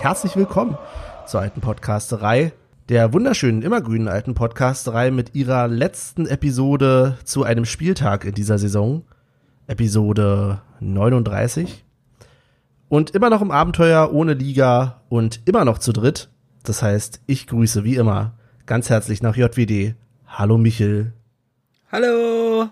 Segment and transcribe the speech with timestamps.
[0.00, 0.78] Herzlich willkommen
[1.26, 2.54] zur alten Podcasterei,
[2.88, 9.04] der wunderschönen, immergrünen alten Podcasterei mit ihrer letzten Episode zu einem Spieltag in dieser Saison.
[9.66, 11.84] Episode 39.
[12.88, 16.30] Und immer noch im Abenteuer ohne Liga und immer noch zu dritt.
[16.62, 19.96] Das heißt, ich grüße wie immer ganz herzlich nach JWD.
[20.26, 21.12] Hallo Michel.
[21.92, 22.70] Hallo.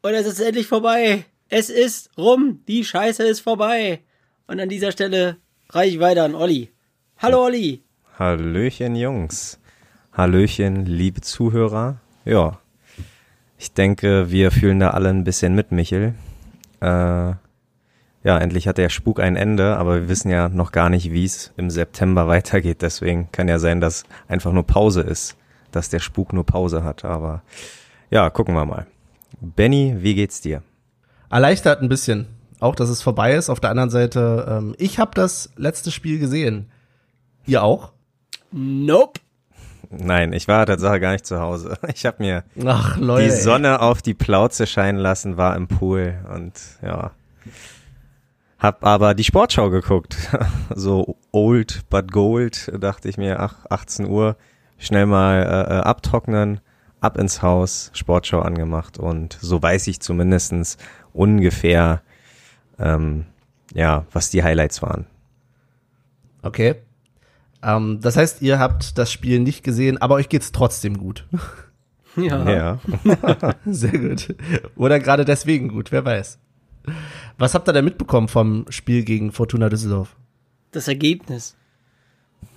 [0.00, 1.24] Und es ist endlich vorbei.
[1.48, 2.60] Es ist rum.
[2.68, 3.98] Die Scheiße ist vorbei.
[4.46, 5.38] Und an dieser Stelle
[5.70, 6.70] reiche ich weiter an Olli.
[7.18, 7.82] Hallo Olli.
[8.18, 9.58] Hallöchen Jungs.
[10.12, 12.00] Hallöchen liebe Zuhörer.
[12.24, 12.58] Ja,
[13.58, 16.14] ich denke, wir fühlen da alle ein bisschen mit, Michel.
[16.80, 21.12] Äh, ja, endlich hat der Spuk ein Ende, aber wir wissen ja noch gar nicht,
[21.12, 22.82] wie es im September weitergeht.
[22.82, 25.36] Deswegen kann ja sein, dass einfach nur Pause ist,
[25.70, 27.04] dass der Spuk nur Pause hat.
[27.04, 27.42] Aber
[28.10, 28.86] ja, gucken wir mal.
[29.40, 30.62] Benny, wie geht's dir?
[31.30, 32.26] Erleichtert ein bisschen.
[32.60, 33.50] Auch, dass es vorbei ist.
[33.50, 36.70] Auf der anderen Seite, ähm, ich habe das letzte Spiel gesehen.
[37.46, 37.92] Ihr auch?
[38.50, 39.20] Nope.
[39.90, 41.76] Nein, ich war Tatsache gar nicht zu Hause.
[41.94, 46.14] Ich habe mir Ach, Leute, die Sonne auf die Plauze scheinen lassen, war im Pool
[46.32, 47.12] und ja.
[48.58, 50.16] Hab aber die Sportschau geguckt.
[50.74, 54.36] So old but gold, dachte ich mir, ach, 18 Uhr,
[54.78, 56.60] schnell mal äh, äh, abtrocknen,
[57.00, 60.76] ab ins Haus, Sportschau angemacht und so weiß ich zumindestens
[61.12, 62.02] ungefähr,
[62.78, 63.26] ähm,
[63.74, 65.06] ja, was die Highlights waren.
[66.42, 66.76] Okay.
[67.62, 71.26] Ähm, das heißt, ihr habt das Spiel nicht gesehen, aber euch geht's trotzdem gut.
[72.18, 72.50] Ja.
[72.50, 72.80] Ja.
[73.66, 74.34] Sehr gut.
[74.74, 76.38] Oder gerade deswegen gut, wer weiß.
[77.36, 80.16] Was habt ihr denn mitbekommen vom Spiel gegen Fortuna Düsseldorf?
[80.72, 81.56] Das Ergebnis.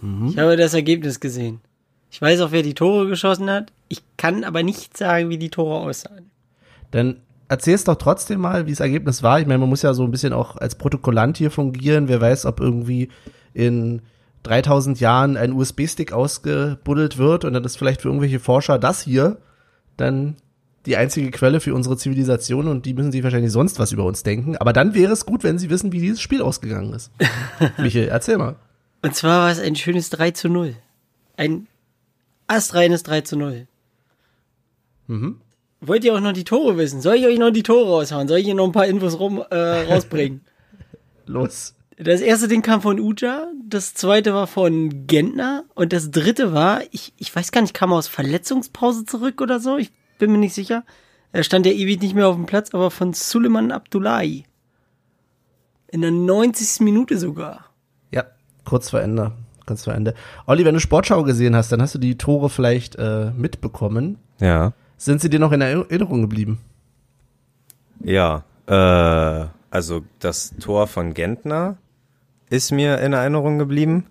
[0.02, 1.60] Ich habe das Ergebnis gesehen.
[2.10, 3.74] Ich weiß auch, wer die Tore geschossen hat.
[3.90, 6.32] Ich kann aber nicht sagen, wie die Tore aussahen.
[6.92, 7.18] Dann
[7.50, 9.42] erzähl's doch trotzdem mal, wie das Ergebnis war.
[9.42, 12.08] Ich meine, man muss ja so ein bisschen auch als Protokollant hier fungieren.
[12.08, 13.10] Wer weiß, ob irgendwie
[13.54, 14.02] in
[14.44, 19.38] 3000 Jahren ein USB-Stick ausgebuddelt wird und dann ist vielleicht für irgendwelche Forscher das hier
[19.98, 20.38] dann
[20.86, 24.24] die einzige Quelle für unsere Zivilisation und die müssen sich wahrscheinlich sonst was über uns
[24.24, 24.56] denken.
[24.56, 27.12] Aber dann wäre es gut, wenn sie wissen, wie dieses Spiel ausgegangen ist.
[27.78, 28.56] Michael, erzähl mal.
[29.02, 30.76] Und zwar war es ein schönes 3 zu 0.
[31.36, 31.68] Ein
[32.48, 33.68] astreines 3 zu 0.
[35.08, 35.42] Mhm.
[35.82, 37.02] Wollt ihr auch noch die Tore wissen?
[37.02, 38.28] Soll ich euch noch die Tore raushauen?
[38.28, 39.56] Soll ich hier noch ein paar Infos rum, äh,
[39.92, 40.42] rausbringen?
[41.26, 41.76] Los.
[41.98, 46.82] Das erste Ding kam von Uja, das zweite war von Gentner und das dritte war,
[46.92, 50.38] ich, ich weiß gar nicht, kam er aus Verletzungspause zurück oder so, ich bin mir
[50.38, 50.86] nicht sicher.
[51.34, 54.46] Er stand ja ewig nicht mehr auf dem Platz, aber von Suleiman Abdullahi.
[55.92, 56.80] In der 90.
[56.82, 57.66] Minute sogar.
[58.12, 58.24] Ja,
[58.64, 59.34] kurz vor Ende.
[59.66, 60.14] Kurz vor Ende.
[60.48, 64.18] Olli, wenn du Sportschau gesehen hast, dann hast du die Tore vielleicht äh, mitbekommen.
[64.40, 64.74] Ja.
[65.00, 66.60] Sind sie dir noch in Erinnerung geblieben?
[68.04, 71.78] Ja, äh, also das Tor von Gentner
[72.50, 74.06] ist mir in Erinnerung geblieben.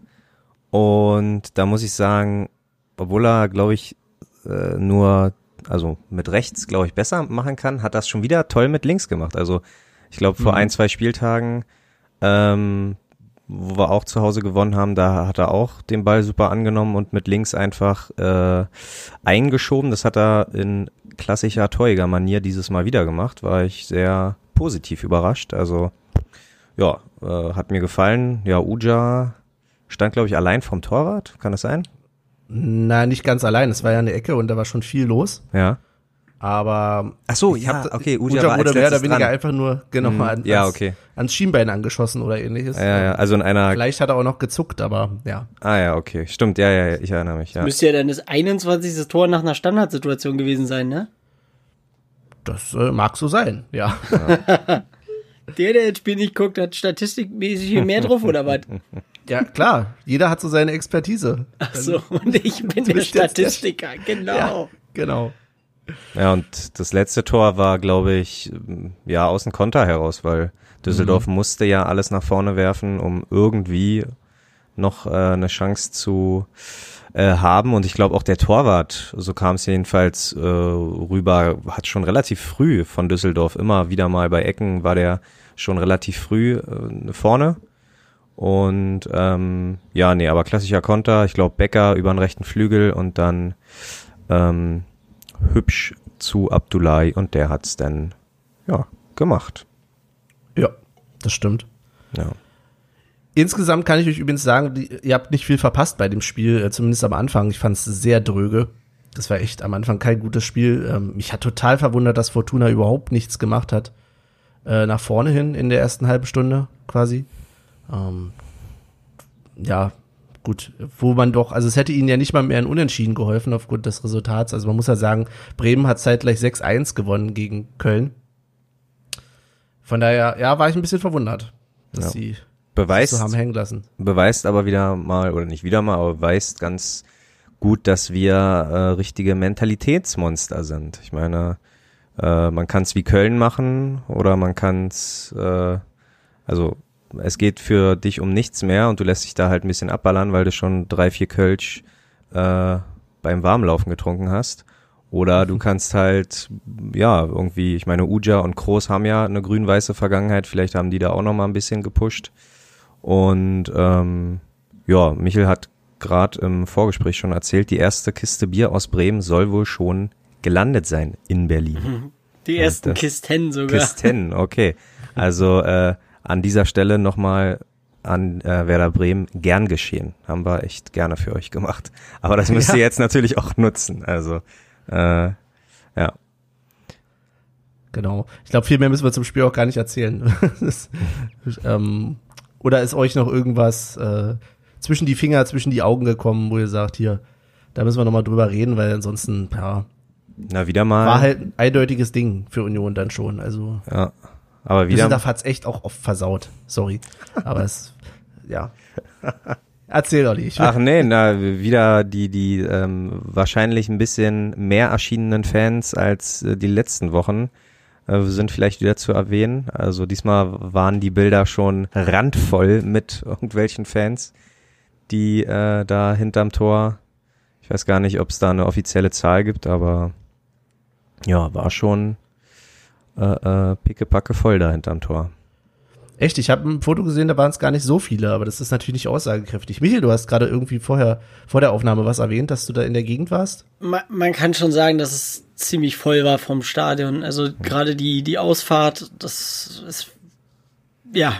[0.70, 2.48] Und da muss ich sagen,
[2.96, 3.96] obwohl er, glaube ich,
[4.46, 5.34] äh, nur,
[5.68, 9.08] also mit rechts, glaube ich, besser machen kann, hat das schon wieder toll mit links
[9.08, 9.36] gemacht.
[9.36, 9.60] Also
[10.10, 10.58] ich glaube, vor Mhm.
[10.58, 11.66] ein, zwei Spieltagen,
[12.22, 12.96] ähm,
[13.48, 16.94] wo wir auch zu Hause gewonnen haben, da hat er auch den Ball super angenommen
[16.96, 18.66] und mit links einfach äh,
[19.24, 19.90] eingeschoben.
[19.90, 23.42] Das hat er in klassischer Torjäger-Manier dieses Mal wieder gemacht.
[23.42, 25.54] War ich sehr positiv überrascht.
[25.54, 25.90] Also
[26.76, 28.42] ja, äh, hat mir gefallen.
[28.44, 29.34] Ja, Uja
[29.88, 31.34] stand, glaube ich, allein vom Torwart.
[31.38, 31.82] Kann das sein?
[32.48, 33.70] Na, nicht ganz allein.
[33.70, 35.42] Es war ja eine Ecke und da war schon viel los.
[35.52, 35.78] Ja.
[36.40, 39.30] Aber Ach so, ich ja, hab- okay, Uja Uja wurde mehr oder weniger dran.
[39.30, 40.20] einfach nur genau Mhm.
[40.20, 40.92] an, Ja, ans, okay.
[41.16, 42.76] ans Schienbein angeschossen oder ähnliches.
[42.78, 43.72] Ja, ja, also in einer.
[43.72, 45.48] Vielleicht hat er auch noch gezuckt, aber ja.
[45.60, 46.26] Ah ja, okay.
[46.28, 47.64] Stimmt, ja, ja, ja, ich erinnere mich, ja.
[47.64, 49.08] Müsste ja dann das 21.
[49.08, 51.08] Tor nach einer Standardsituation gewesen sein, ne?
[52.44, 53.96] Das äh, mag so sein, ja.
[55.56, 58.60] Der, der das Spiel nicht guckt, hat statistikmäßig hier mehr drauf, oder was?
[59.30, 59.94] ja, klar.
[60.04, 61.46] Jeder hat so seine Expertise.
[61.58, 64.36] Ach so, und ich bin der jetzt der- Statistiker, genau.
[64.36, 65.32] Ja, genau.
[66.14, 68.52] Ja, und das letzte Tor war, glaube ich,
[69.06, 70.52] ja, aus dem Konter heraus, weil
[70.84, 74.04] Düsseldorf musste ja alles nach vorne werfen, um irgendwie
[74.76, 76.46] noch äh, eine Chance zu
[77.12, 77.74] äh, haben.
[77.74, 82.40] Und ich glaube auch der Torwart, so kam es jedenfalls äh, rüber, hat schon relativ
[82.40, 85.20] früh von Düsseldorf immer wieder mal bei Ecken war der
[85.56, 87.56] schon relativ früh äh, vorne.
[88.36, 91.24] Und ähm, ja, nee, aber klassischer Konter.
[91.24, 93.54] Ich glaube Becker über den rechten Flügel und dann
[94.30, 94.84] ähm,
[95.52, 98.14] hübsch zu Abdullahi und der hat's dann
[98.66, 98.86] ja
[99.16, 99.66] gemacht.
[100.56, 100.70] Ja,
[101.22, 101.66] das stimmt.
[102.16, 102.32] Ja.
[103.34, 106.70] Insgesamt kann ich euch übrigens sagen, ihr habt nicht viel verpasst bei dem Spiel, äh,
[106.70, 107.50] zumindest am Anfang.
[107.50, 108.68] Ich fand es sehr dröge.
[109.14, 110.88] Das war echt am Anfang kein gutes Spiel.
[110.92, 113.92] Ähm, mich hat total verwundert, dass Fortuna überhaupt nichts gemacht hat.
[114.66, 117.24] Äh, nach vorne hin in der ersten halben Stunde quasi.
[117.92, 118.32] Ähm,
[119.56, 119.92] ja,
[120.48, 123.52] gut, wo man doch, also es hätte ihnen ja nicht mal mehr ein Unentschieden geholfen
[123.52, 124.54] aufgrund des Resultats.
[124.54, 125.26] Also man muss ja sagen,
[125.58, 128.12] Bremen hat zeitgleich 6-1 gewonnen gegen Köln.
[129.82, 131.52] Von daher, ja, war ich ein bisschen verwundert,
[131.92, 132.10] dass Ja.
[132.12, 132.36] sie
[132.74, 133.84] Beweist, so haben hängen lassen.
[133.98, 137.04] beweist aber wieder mal, oder nicht wieder mal, aber beweist ganz
[137.60, 140.98] gut, dass wir äh, richtige Mentalitätsmonster sind.
[141.02, 141.58] Ich meine,
[142.18, 145.78] äh, man kann es wie Köln machen oder man kann es, äh,
[146.46, 146.76] also
[147.18, 149.90] es geht für dich um nichts mehr und du lässt dich da halt ein bisschen
[149.90, 151.82] abballern, weil du schon drei, vier Kölsch
[152.32, 152.78] äh,
[153.22, 154.64] beim Warmlaufen getrunken hast.
[155.10, 156.50] Oder du kannst halt,
[156.94, 160.98] ja, irgendwie, ich meine, Uja und Kroos haben ja eine grün-weiße Vergangenheit, vielleicht haben die
[160.98, 162.30] da auch noch mal ein bisschen gepusht.
[163.00, 164.40] Und ähm,
[164.86, 169.50] ja, Michel hat gerade im Vorgespräch schon erzählt, die erste Kiste Bier aus Bremen soll
[169.50, 170.10] wohl schon
[170.42, 172.12] gelandet sein in Berlin.
[172.46, 173.78] Die ersten das- Kisten sogar.
[173.80, 174.76] Kisten, okay.
[175.14, 175.94] Also äh,
[176.28, 177.58] an dieser Stelle nochmal
[178.04, 180.14] an äh, Werder Bremen gern geschehen.
[180.26, 181.90] Haben wir echt gerne für euch gemacht.
[182.20, 182.84] Aber das müsst ihr Ja.
[182.84, 184.04] jetzt natürlich auch nutzen.
[184.04, 184.40] Also
[184.86, 185.30] äh,
[185.96, 186.12] ja.
[187.92, 188.26] Genau.
[188.44, 190.32] Ich glaube, viel mehr müssen wir zum Spiel auch gar nicht erzählen.
[190.60, 190.90] das,
[191.64, 192.16] ähm,
[192.58, 194.34] oder ist euch noch irgendwas äh,
[194.78, 197.20] zwischen die Finger, zwischen die Augen gekommen, wo ihr sagt, hier,
[197.74, 199.84] da müssen wir nochmal drüber reden, weil ansonsten, ja,
[200.36, 201.06] Na, wieder mal.
[201.06, 203.40] war halt ein eindeutiges Ding für Union dann schon.
[203.40, 204.12] Also Ja.
[204.64, 204.96] Aber wieder.
[204.96, 206.48] Düsseldorf hat's echt auch oft versaut.
[206.66, 207.00] Sorry.
[207.44, 207.94] Aber es,
[208.48, 208.70] ja.
[209.86, 210.60] Erzähl doch nicht.
[210.60, 216.56] Ach nee, na, wieder die, die ähm, wahrscheinlich ein bisschen mehr erschienenen Fans als äh,
[216.56, 217.48] die letzten Wochen
[218.06, 219.66] äh, sind vielleicht wieder zu erwähnen.
[219.72, 224.34] Also diesmal waren die Bilder schon randvoll mit irgendwelchen Fans,
[225.10, 226.98] die äh, da hinterm Tor,
[227.62, 230.12] ich weiß gar nicht, ob es da eine offizielle Zahl gibt, aber
[231.24, 232.16] ja, war schon
[233.18, 235.30] äh, äh, pickepacke voll da hinterm Tor.
[236.18, 238.60] Echt, ich habe ein Foto gesehen, da waren es gar nicht so viele, aber das
[238.60, 239.80] ist natürlich nicht aussagekräftig.
[239.80, 242.92] Michael, du hast gerade irgendwie vorher, vor der Aufnahme was erwähnt, dass du da in
[242.92, 243.64] der Gegend warst.
[243.78, 247.22] Man, man kann schon sagen, dass es ziemlich voll war vom Stadion.
[247.22, 250.10] Also gerade die, die Ausfahrt, das ist,
[251.12, 251.34] ja,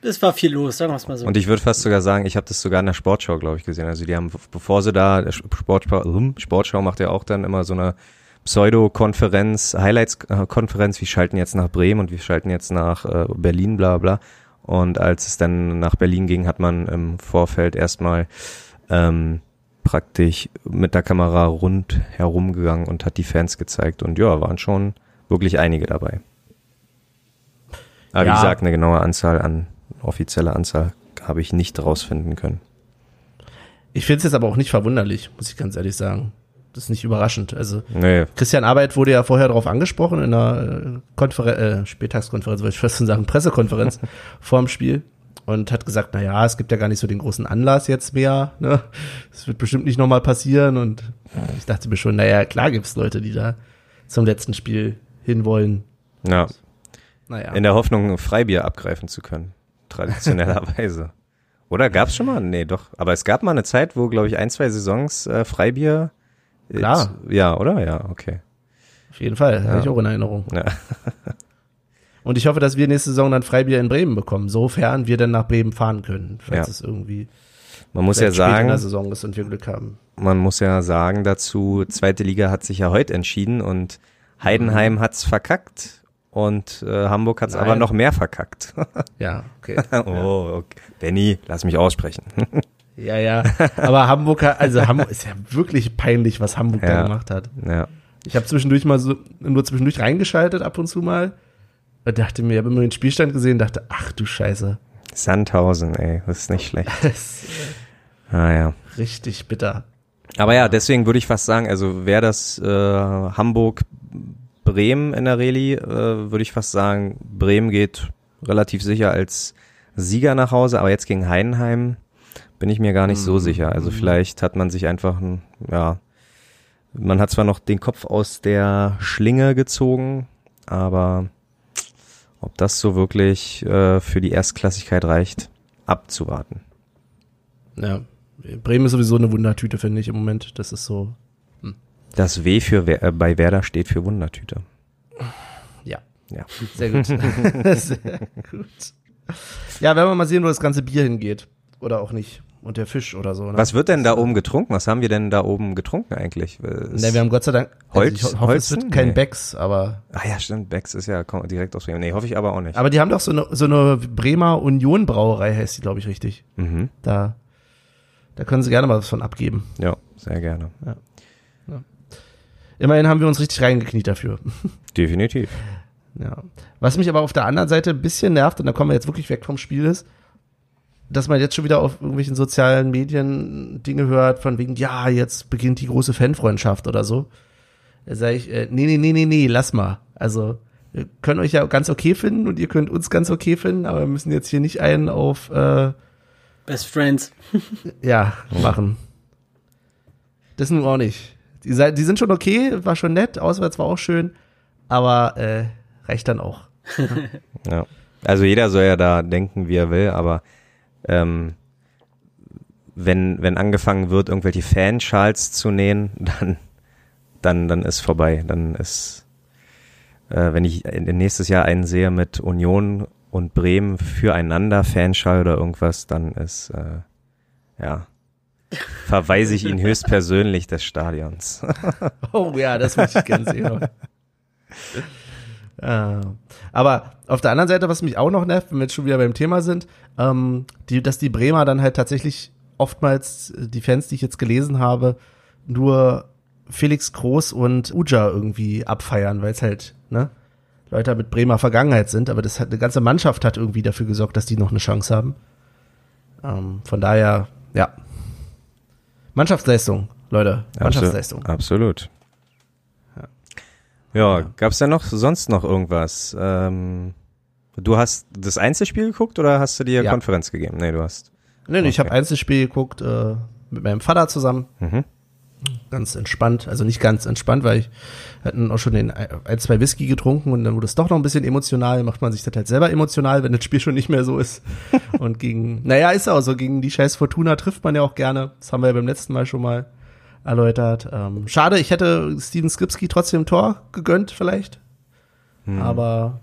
[0.00, 1.26] es war viel los, sagen wir es mal so.
[1.26, 3.64] Und ich würde fast sogar sagen, ich habe das sogar in der Sportschau, glaube ich,
[3.64, 3.86] gesehen.
[3.86, 7.64] Also die haben, bevor sie da, der Sportschau, hm, Sportschau macht ja auch dann immer
[7.64, 7.94] so eine
[8.44, 13.98] Pseudo-Konferenz, Highlights-Konferenz, wir schalten jetzt nach Bremen und wir schalten jetzt nach äh, Berlin, bla
[13.98, 14.20] bla.
[14.62, 18.26] Und als es dann nach Berlin ging, hat man im Vorfeld erstmal
[18.88, 19.40] ähm,
[19.84, 24.02] praktisch mit der Kamera rund herumgegangen und hat die Fans gezeigt.
[24.02, 24.94] Und ja, waren schon
[25.28, 26.20] wirklich einige dabei.
[28.12, 28.32] Aber Ja.
[28.32, 29.66] wie gesagt, eine genaue Anzahl an,
[30.02, 30.92] offizielle Anzahl
[31.22, 32.60] habe ich nicht rausfinden können.
[33.92, 36.32] Ich finde es jetzt aber auch nicht verwunderlich, muss ich ganz ehrlich sagen.
[36.72, 37.54] Das ist nicht überraschend.
[37.54, 42.62] Also Nee, Christian Arbeit wurde ja vorher darauf angesprochen in einer äh, Konferen äh, Spieltagskonferenz,
[42.62, 43.98] wollte ich fast schon sagen, Pressekonferenz
[44.40, 45.02] vorm Spiel
[45.46, 48.14] und hat gesagt, na ja, es gibt ja gar nicht so den großen Anlass jetzt
[48.14, 48.82] mehr, ne?
[49.32, 51.02] Es wird bestimmt nicht nochmal passieren und
[51.58, 53.56] ich dachte mir schon, naja, klar gibt's Leute, die da
[54.06, 55.84] zum letzten Spiel hinwollen.
[56.26, 56.46] ja.
[57.28, 57.52] Naja.
[57.52, 59.54] In der Hoffnung, Freibier abgreifen zu können.
[59.88, 61.12] Traditionellerweise.
[61.68, 62.40] Oder gab's schon mal?
[62.40, 62.90] Nee, doch.
[62.98, 66.10] Aber es gab mal eine Zeit, wo, glaube ich, ein, zwei Saisons äh, Freibier.
[66.72, 67.14] Klar.
[67.28, 67.84] Ja, oder?
[67.84, 68.40] Ja, okay.
[69.10, 70.44] Auf jeden Fall, habe ich auch in Erinnerung.
[70.52, 70.64] Ja.
[72.22, 75.30] Und ich hoffe, dass wir nächste Saison dann Freibier in Bremen bekommen, sofern wir dann
[75.30, 76.70] nach Bremen fahren können, falls Ja.
[76.70, 77.28] es irgendwie
[77.92, 79.98] Man muss ja spät in der sagen, Saison ist und wir Glück haben.
[80.16, 83.98] man muss ja sagen dazu, zweite Liga hat sich ja heute entschieden und
[84.42, 87.64] Heidenheim hat's verkackt und äh, Hamburg hat's Nein.
[87.64, 88.74] aber noch mehr verkackt.
[89.18, 89.76] Ja, okay.
[90.06, 90.78] oh, okay.
[91.00, 92.22] Benny, lass mich aussprechen.
[92.96, 93.42] Ja, ja.
[93.76, 97.02] Aber Hamburg, also Hamburg ist ja wirklich peinlich, was Hamburg da Ja.
[97.04, 97.48] gemacht hat.
[97.66, 97.88] ja.
[98.26, 101.32] Ich habe zwischendurch mal so, nur zwischendurch reingeschaltet ab und zu mal.
[102.04, 104.78] Und dachte mir, ich habe immer den Spielstand gesehen, dachte, ach du Scheiße.
[105.14, 106.90] Sandhausen, ey, das ist nicht schlecht.
[107.04, 107.44] Ist
[108.30, 108.74] Ah ja.
[108.98, 109.84] richtig bitter.
[110.36, 113.82] Aber ja, deswegen würde ich fast sagen, also wäre das äh, Hamburg
[114.64, 118.08] Bremen in der Rallye, äh, würde ich fast sagen, Bremen geht
[118.46, 119.54] relativ sicher als
[119.96, 121.96] Sieger nach Hause, aber jetzt gegen Heidenheim
[122.60, 123.72] bin ich mir gar nicht so sicher.
[123.72, 125.98] Also vielleicht hat man sich einfach, ein, ja,
[126.92, 130.28] man hat zwar noch den Kopf aus der Schlinge gezogen,
[130.66, 131.30] aber
[132.40, 135.50] ob das so wirklich äh, für die Erstklassigkeit reicht,
[135.86, 136.60] abzuwarten.
[137.76, 138.02] Ja.
[138.62, 140.58] Bremen ist sowieso eine Wundertüte, finde ich im Moment.
[140.58, 141.14] Das ist so,
[142.14, 144.62] Das W für äh, bei Werder steht für Wundertüte.
[145.84, 145.98] ja.
[146.30, 146.44] Ja.
[146.76, 147.06] Sehr gut.
[147.76, 148.94] Sehr gut.
[149.80, 151.48] Ja, werden wir mal sehen, wo das ganze Bier hingeht.
[151.80, 152.42] Oder auch nicht.
[152.62, 153.44] Und der Fisch oder so.
[153.50, 153.56] Ne?
[153.56, 154.74] Was wird denn da oben getrunken?
[154.74, 156.60] Was haben wir denn da oben getrunken eigentlich?
[156.60, 159.12] Ne, wir haben Gott sei Dank, Holz- also ich hoffe, es wird kein Nee.
[159.14, 162.00] Becks, aber, ah ja, stimmt, Becks ist ja direkt aus Bremen.
[162.00, 162.76] Nee, hoffe ich aber auch nicht.
[162.76, 166.06] aber die haben doch so eine, so eine Bremer Union Brauerei, heißt die, glaube ich,
[166.06, 166.44] richtig.
[166.56, 166.90] mhm.
[167.02, 167.36] Da,
[168.36, 169.64] da können sie gerne mal was von abgeben.
[169.78, 170.70] Ja, sehr gerne.
[172.78, 174.38] Immerhin haben wir uns richtig reingekniet dafür.
[174.96, 175.50] Definitiv.
[176.18, 176.42] Ja.
[176.80, 179.06] Was mich aber auf der anderen Seite ein bisschen nervt, und da kommen wir jetzt
[179.06, 180.06] wirklich weg vom Spiel, ist,
[181.10, 185.50] dass man jetzt schon wieder auf irgendwelchen sozialen Medien Dinge hört, von wegen, ja, jetzt
[185.50, 187.26] beginnt die große Fanfreundschaft oder so.
[188.06, 189.98] Da sage ich, äh, nee, nee, nee, nee, nee, lass mal.
[190.14, 190.58] Also,
[190.92, 194.00] wir können euch ja ganz okay finden und ihr könnt uns ganz okay finden, aber
[194.00, 195.92] wir müssen jetzt hier nicht einen auf, äh,
[196.66, 197.32] Best Friends.
[198.02, 198.96] ja, machen.
[200.56, 201.36] Das nun auch nicht.
[201.64, 204.34] Die, die sind schon okay, war schon nett, auswärts war auch schön,
[204.88, 205.64] aber äh,
[206.06, 206.62] reicht dann auch.
[207.70, 207.86] Ja.
[208.24, 210.42] Also jeder soll ja da denken, wie er will, aber
[211.08, 211.54] ähm,
[212.94, 216.56] wenn, wenn angefangen wird, irgendwelche Fanschals zu nähen, dann,
[217.42, 218.44] dann, dann ist vorbei.
[218.46, 219.26] Dann ist,
[220.28, 226.06] äh, wenn ich nächstes Jahr einen sehe mit Union und Bremen füreinander, Fanschal oder irgendwas,
[226.06, 227.00] dann ist, äh,
[227.80, 228.06] ja,
[229.06, 231.64] verweise ich ihn höchstpersönlich des Stadions.
[232.32, 233.80] Oh ja, das möchte ich gerne sehen.
[235.82, 236.20] äh,
[236.72, 239.18] aber auf der anderen Seite, was mich auch noch nervt, wenn wir jetzt schon wieder
[239.18, 239.86] beim Thema sind,
[240.18, 244.38] ähm, die, dass die Bremer dann halt tatsächlich oftmals äh, die Fans, die ich jetzt
[244.38, 245.16] gelesen habe,
[245.66, 246.26] nur
[246.68, 250.30] Felix Groß und Uja irgendwie abfeiern, weil es halt, ne,
[250.90, 254.36] Leute mit Bremer Vergangenheit sind, aber das hat eine ganze Mannschaft hat irgendwie dafür gesorgt,
[254.36, 255.36] dass die noch eine Chance haben.
[256.42, 257.94] Ähm, von daher, ja.
[259.34, 260.64] Mannschaftsleistung, Leute.
[260.78, 261.44] Mannschaftsleistung.
[261.44, 262.10] Absolut.
[264.12, 266.36] Ja, gab's da noch sonst noch irgendwas?
[266.38, 267.14] Ähm,
[267.76, 270.10] du hast das Einzelspiel geguckt oder hast du dir Ja.
[270.10, 270.78] Konferenz gegeben?
[270.78, 271.32] Nee, du hast.
[271.68, 272.18] Nee, nee, ich habe Okay.
[272.18, 273.36] Einzelspiel geguckt äh,
[273.70, 274.66] mit meinem Vater zusammen.
[274.80, 275.04] Mhm.
[275.90, 276.66] Ganz entspannt.
[276.68, 277.90] Also nicht ganz entspannt, weil ich
[278.42, 281.16] hatten auch schon den ein, ein, zwei Whisky getrunken und dann wurde es doch noch
[281.18, 282.02] ein bisschen emotional.
[282.02, 284.62] Macht man sich das halt selber emotional, wenn das Spiel schon nicht mehr so ist.
[285.18, 288.52] und gegen, naja, ist auch so, gegen die scheiß Fortuna trifft man ja auch gerne.
[288.58, 289.86] Das haben wir ja beim letzten Mal schon mal
[290.44, 291.08] erläutert.
[291.12, 294.80] Ähm, schade, ich hätte Steven Skripski trotzdem Tor gegönnt vielleicht.
[295.78, 296.40] Aber,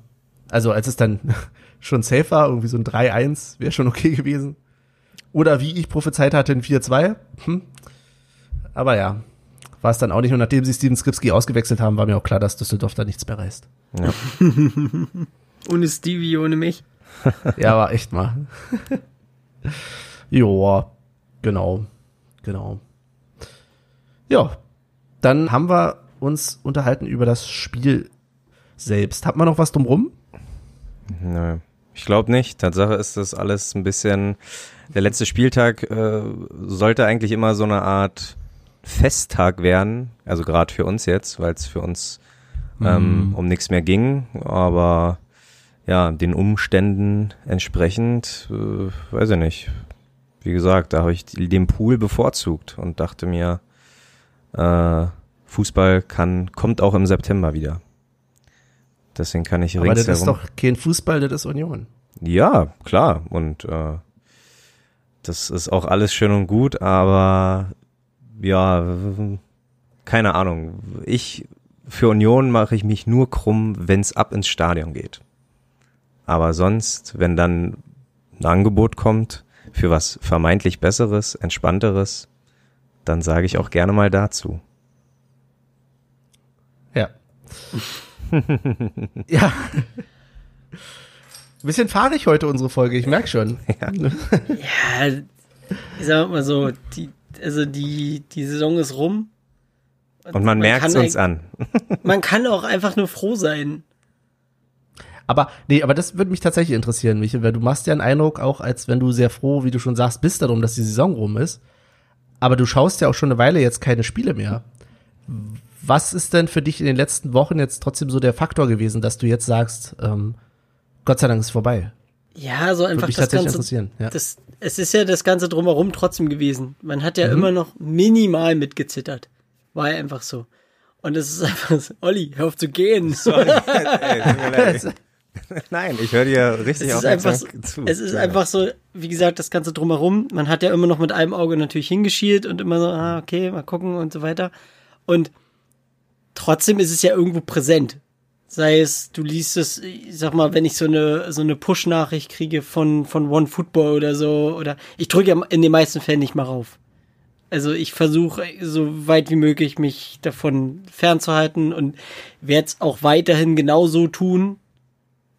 [0.50, 1.20] also als es dann
[1.80, 4.56] schon safe war, irgendwie so ein 3-1, wäre schon okay gewesen.
[5.34, 7.16] Oder wie ich prophezeit hatte, ein 4-2.
[7.46, 7.62] Hm.
[8.74, 9.22] Aber ja,
[9.82, 10.34] war es dann auch nicht.
[10.34, 13.28] Und nachdem sie Steven Skripski ausgewechselt haben, war mir auch klar, dass Düsseldorf da nichts
[13.28, 13.68] mehr reißt.
[14.00, 14.14] Ja.
[15.70, 16.84] Ohne Stevie, ohne mich.
[17.58, 18.46] Ja, war echt mal.
[20.30, 20.92] Joa,
[21.42, 21.86] genau,
[22.44, 22.80] genau.
[24.30, 24.58] Ja,
[25.22, 28.10] dann haben wir uns unterhalten über das Spiel
[28.76, 29.26] selbst.
[29.26, 30.12] Hat man noch was drumrum?
[31.22, 31.58] Nö.
[31.94, 32.60] Ich glaube nicht.
[32.60, 34.36] Tatsache ist das alles ein bisschen.
[34.94, 36.22] Der letzte Spieltag äh,
[36.66, 38.38] sollte eigentlich immer so eine Art
[38.84, 40.12] Festtag werden.
[40.24, 42.20] Also gerade für uns jetzt, weil es für uns
[42.82, 44.28] ähm, um nichts mehr ging.
[44.44, 45.18] Aber
[45.88, 49.72] ja, den Umständen entsprechend, äh, weiß ich nicht.
[50.42, 53.60] Wie gesagt, da habe ich den Pool bevorzugt und dachte mir,
[54.58, 55.08] äh,
[55.46, 57.82] Fußball kann, kommt auch im September wieder.
[59.18, 61.88] Deswegen kann ich Aber das ist doch kein Fußball, das ist Union.
[62.22, 63.24] Ja, klar.
[63.30, 63.98] Und äh,
[65.24, 67.72] das ist auch alles schön und gut, aber
[68.42, 68.86] ja,
[70.06, 70.80] keine Ahnung.
[71.06, 71.48] Ich
[71.88, 75.22] für Union mache ich mich nur krumm, wenn es ab ins Stadion geht.
[76.26, 77.78] Aber sonst, wenn dann
[78.40, 82.28] ein Angebot kommt für was vermeintlich Besseres, Entspannteres,
[83.08, 84.60] dann sage ich auch gerne mal dazu.
[86.94, 87.10] Ja.
[89.28, 89.54] ja.
[90.72, 93.58] Ein bisschen fahrig heute unsere Folge, ich merk schon.
[93.68, 95.08] Ja,
[96.00, 97.10] ich sag mal so, die,
[97.44, 99.30] also die, die Saison ist rum.
[100.32, 101.42] Und man merkt es uns an.
[102.04, 103.84] Man kann auch einfach nur froh sein.
[105.26, 108.40] Aber nee, aber das würde mich tatsächlich interessieren, Michael, weil du machst ja einen Eindruck,
[108.40, 111.14] auch als wenn du sehr froh, wie du schon sagst, bist darum, dass die Saison
[111.14, 111.62] rum ist.
[112.40, 114.64] Aber du schaust ja auch schon eine Weile jetzt keine Spiele mehr.
[115.82, 119.02] Was ist denn für dich in den letzten Wochen jetzt trotzdem so der Faktor gewesen,
[119.02, 120.36] dass du jetzt sagst, ähm,
[121.06, 121.92] Gott sei Dank ist vorbei?
[122.36, 123.58] Ja, so Würde einfach mich das tatsächlich Ganze.
[123.58, 123.92] interessieren.
[124.00, 124.10] Ja.
[124.10, 126.76] Das, es ist ja das Ganze drumherum trotzdem gewesen.
[126.82, 127.34] Man hat ja Mhm.
[127.34, 129.30] immer noch minimal mitgezittert.
[129.74, 130.46] War ja einfach so.
[131.02, 133.16] Und es ist einfach so, Olli, hör auf zu gehen.
[135.70, 137.84] Nein, ich höre dir richtig ist einfach, so, zu.
[137.86, 138.22] es ist Ja.
[138.22, 140.28] einfach so, wie gesagt, das Ganze drumherum.
[140.34, 143.52] Man hat ja immer noch mit einem Auge natürlich hingeschielt und immer so, ah, okay,
[143.52, 144.52] mal gucken und so weiter.
[145.06, 145.32] Und
[146.36, 147.98] trotzdem ist es ja irgendwo präsent.
[148.50, 152.30] Sei es, du liest es, ich sag mal, wenn ich so eine, so eine Push-Nachricht
[152.32, 156.20] kriege von, von One Football oder so, oder ich drücke ja in den meisten Fällen
[156.20, 156.80] nicht mal rauf.
[157.50, 161.96] Also ich versuche so weit wie möglich mich davon fernzuhalten und
[162.42, 164.58] werde es auch weiterhin genauso tun,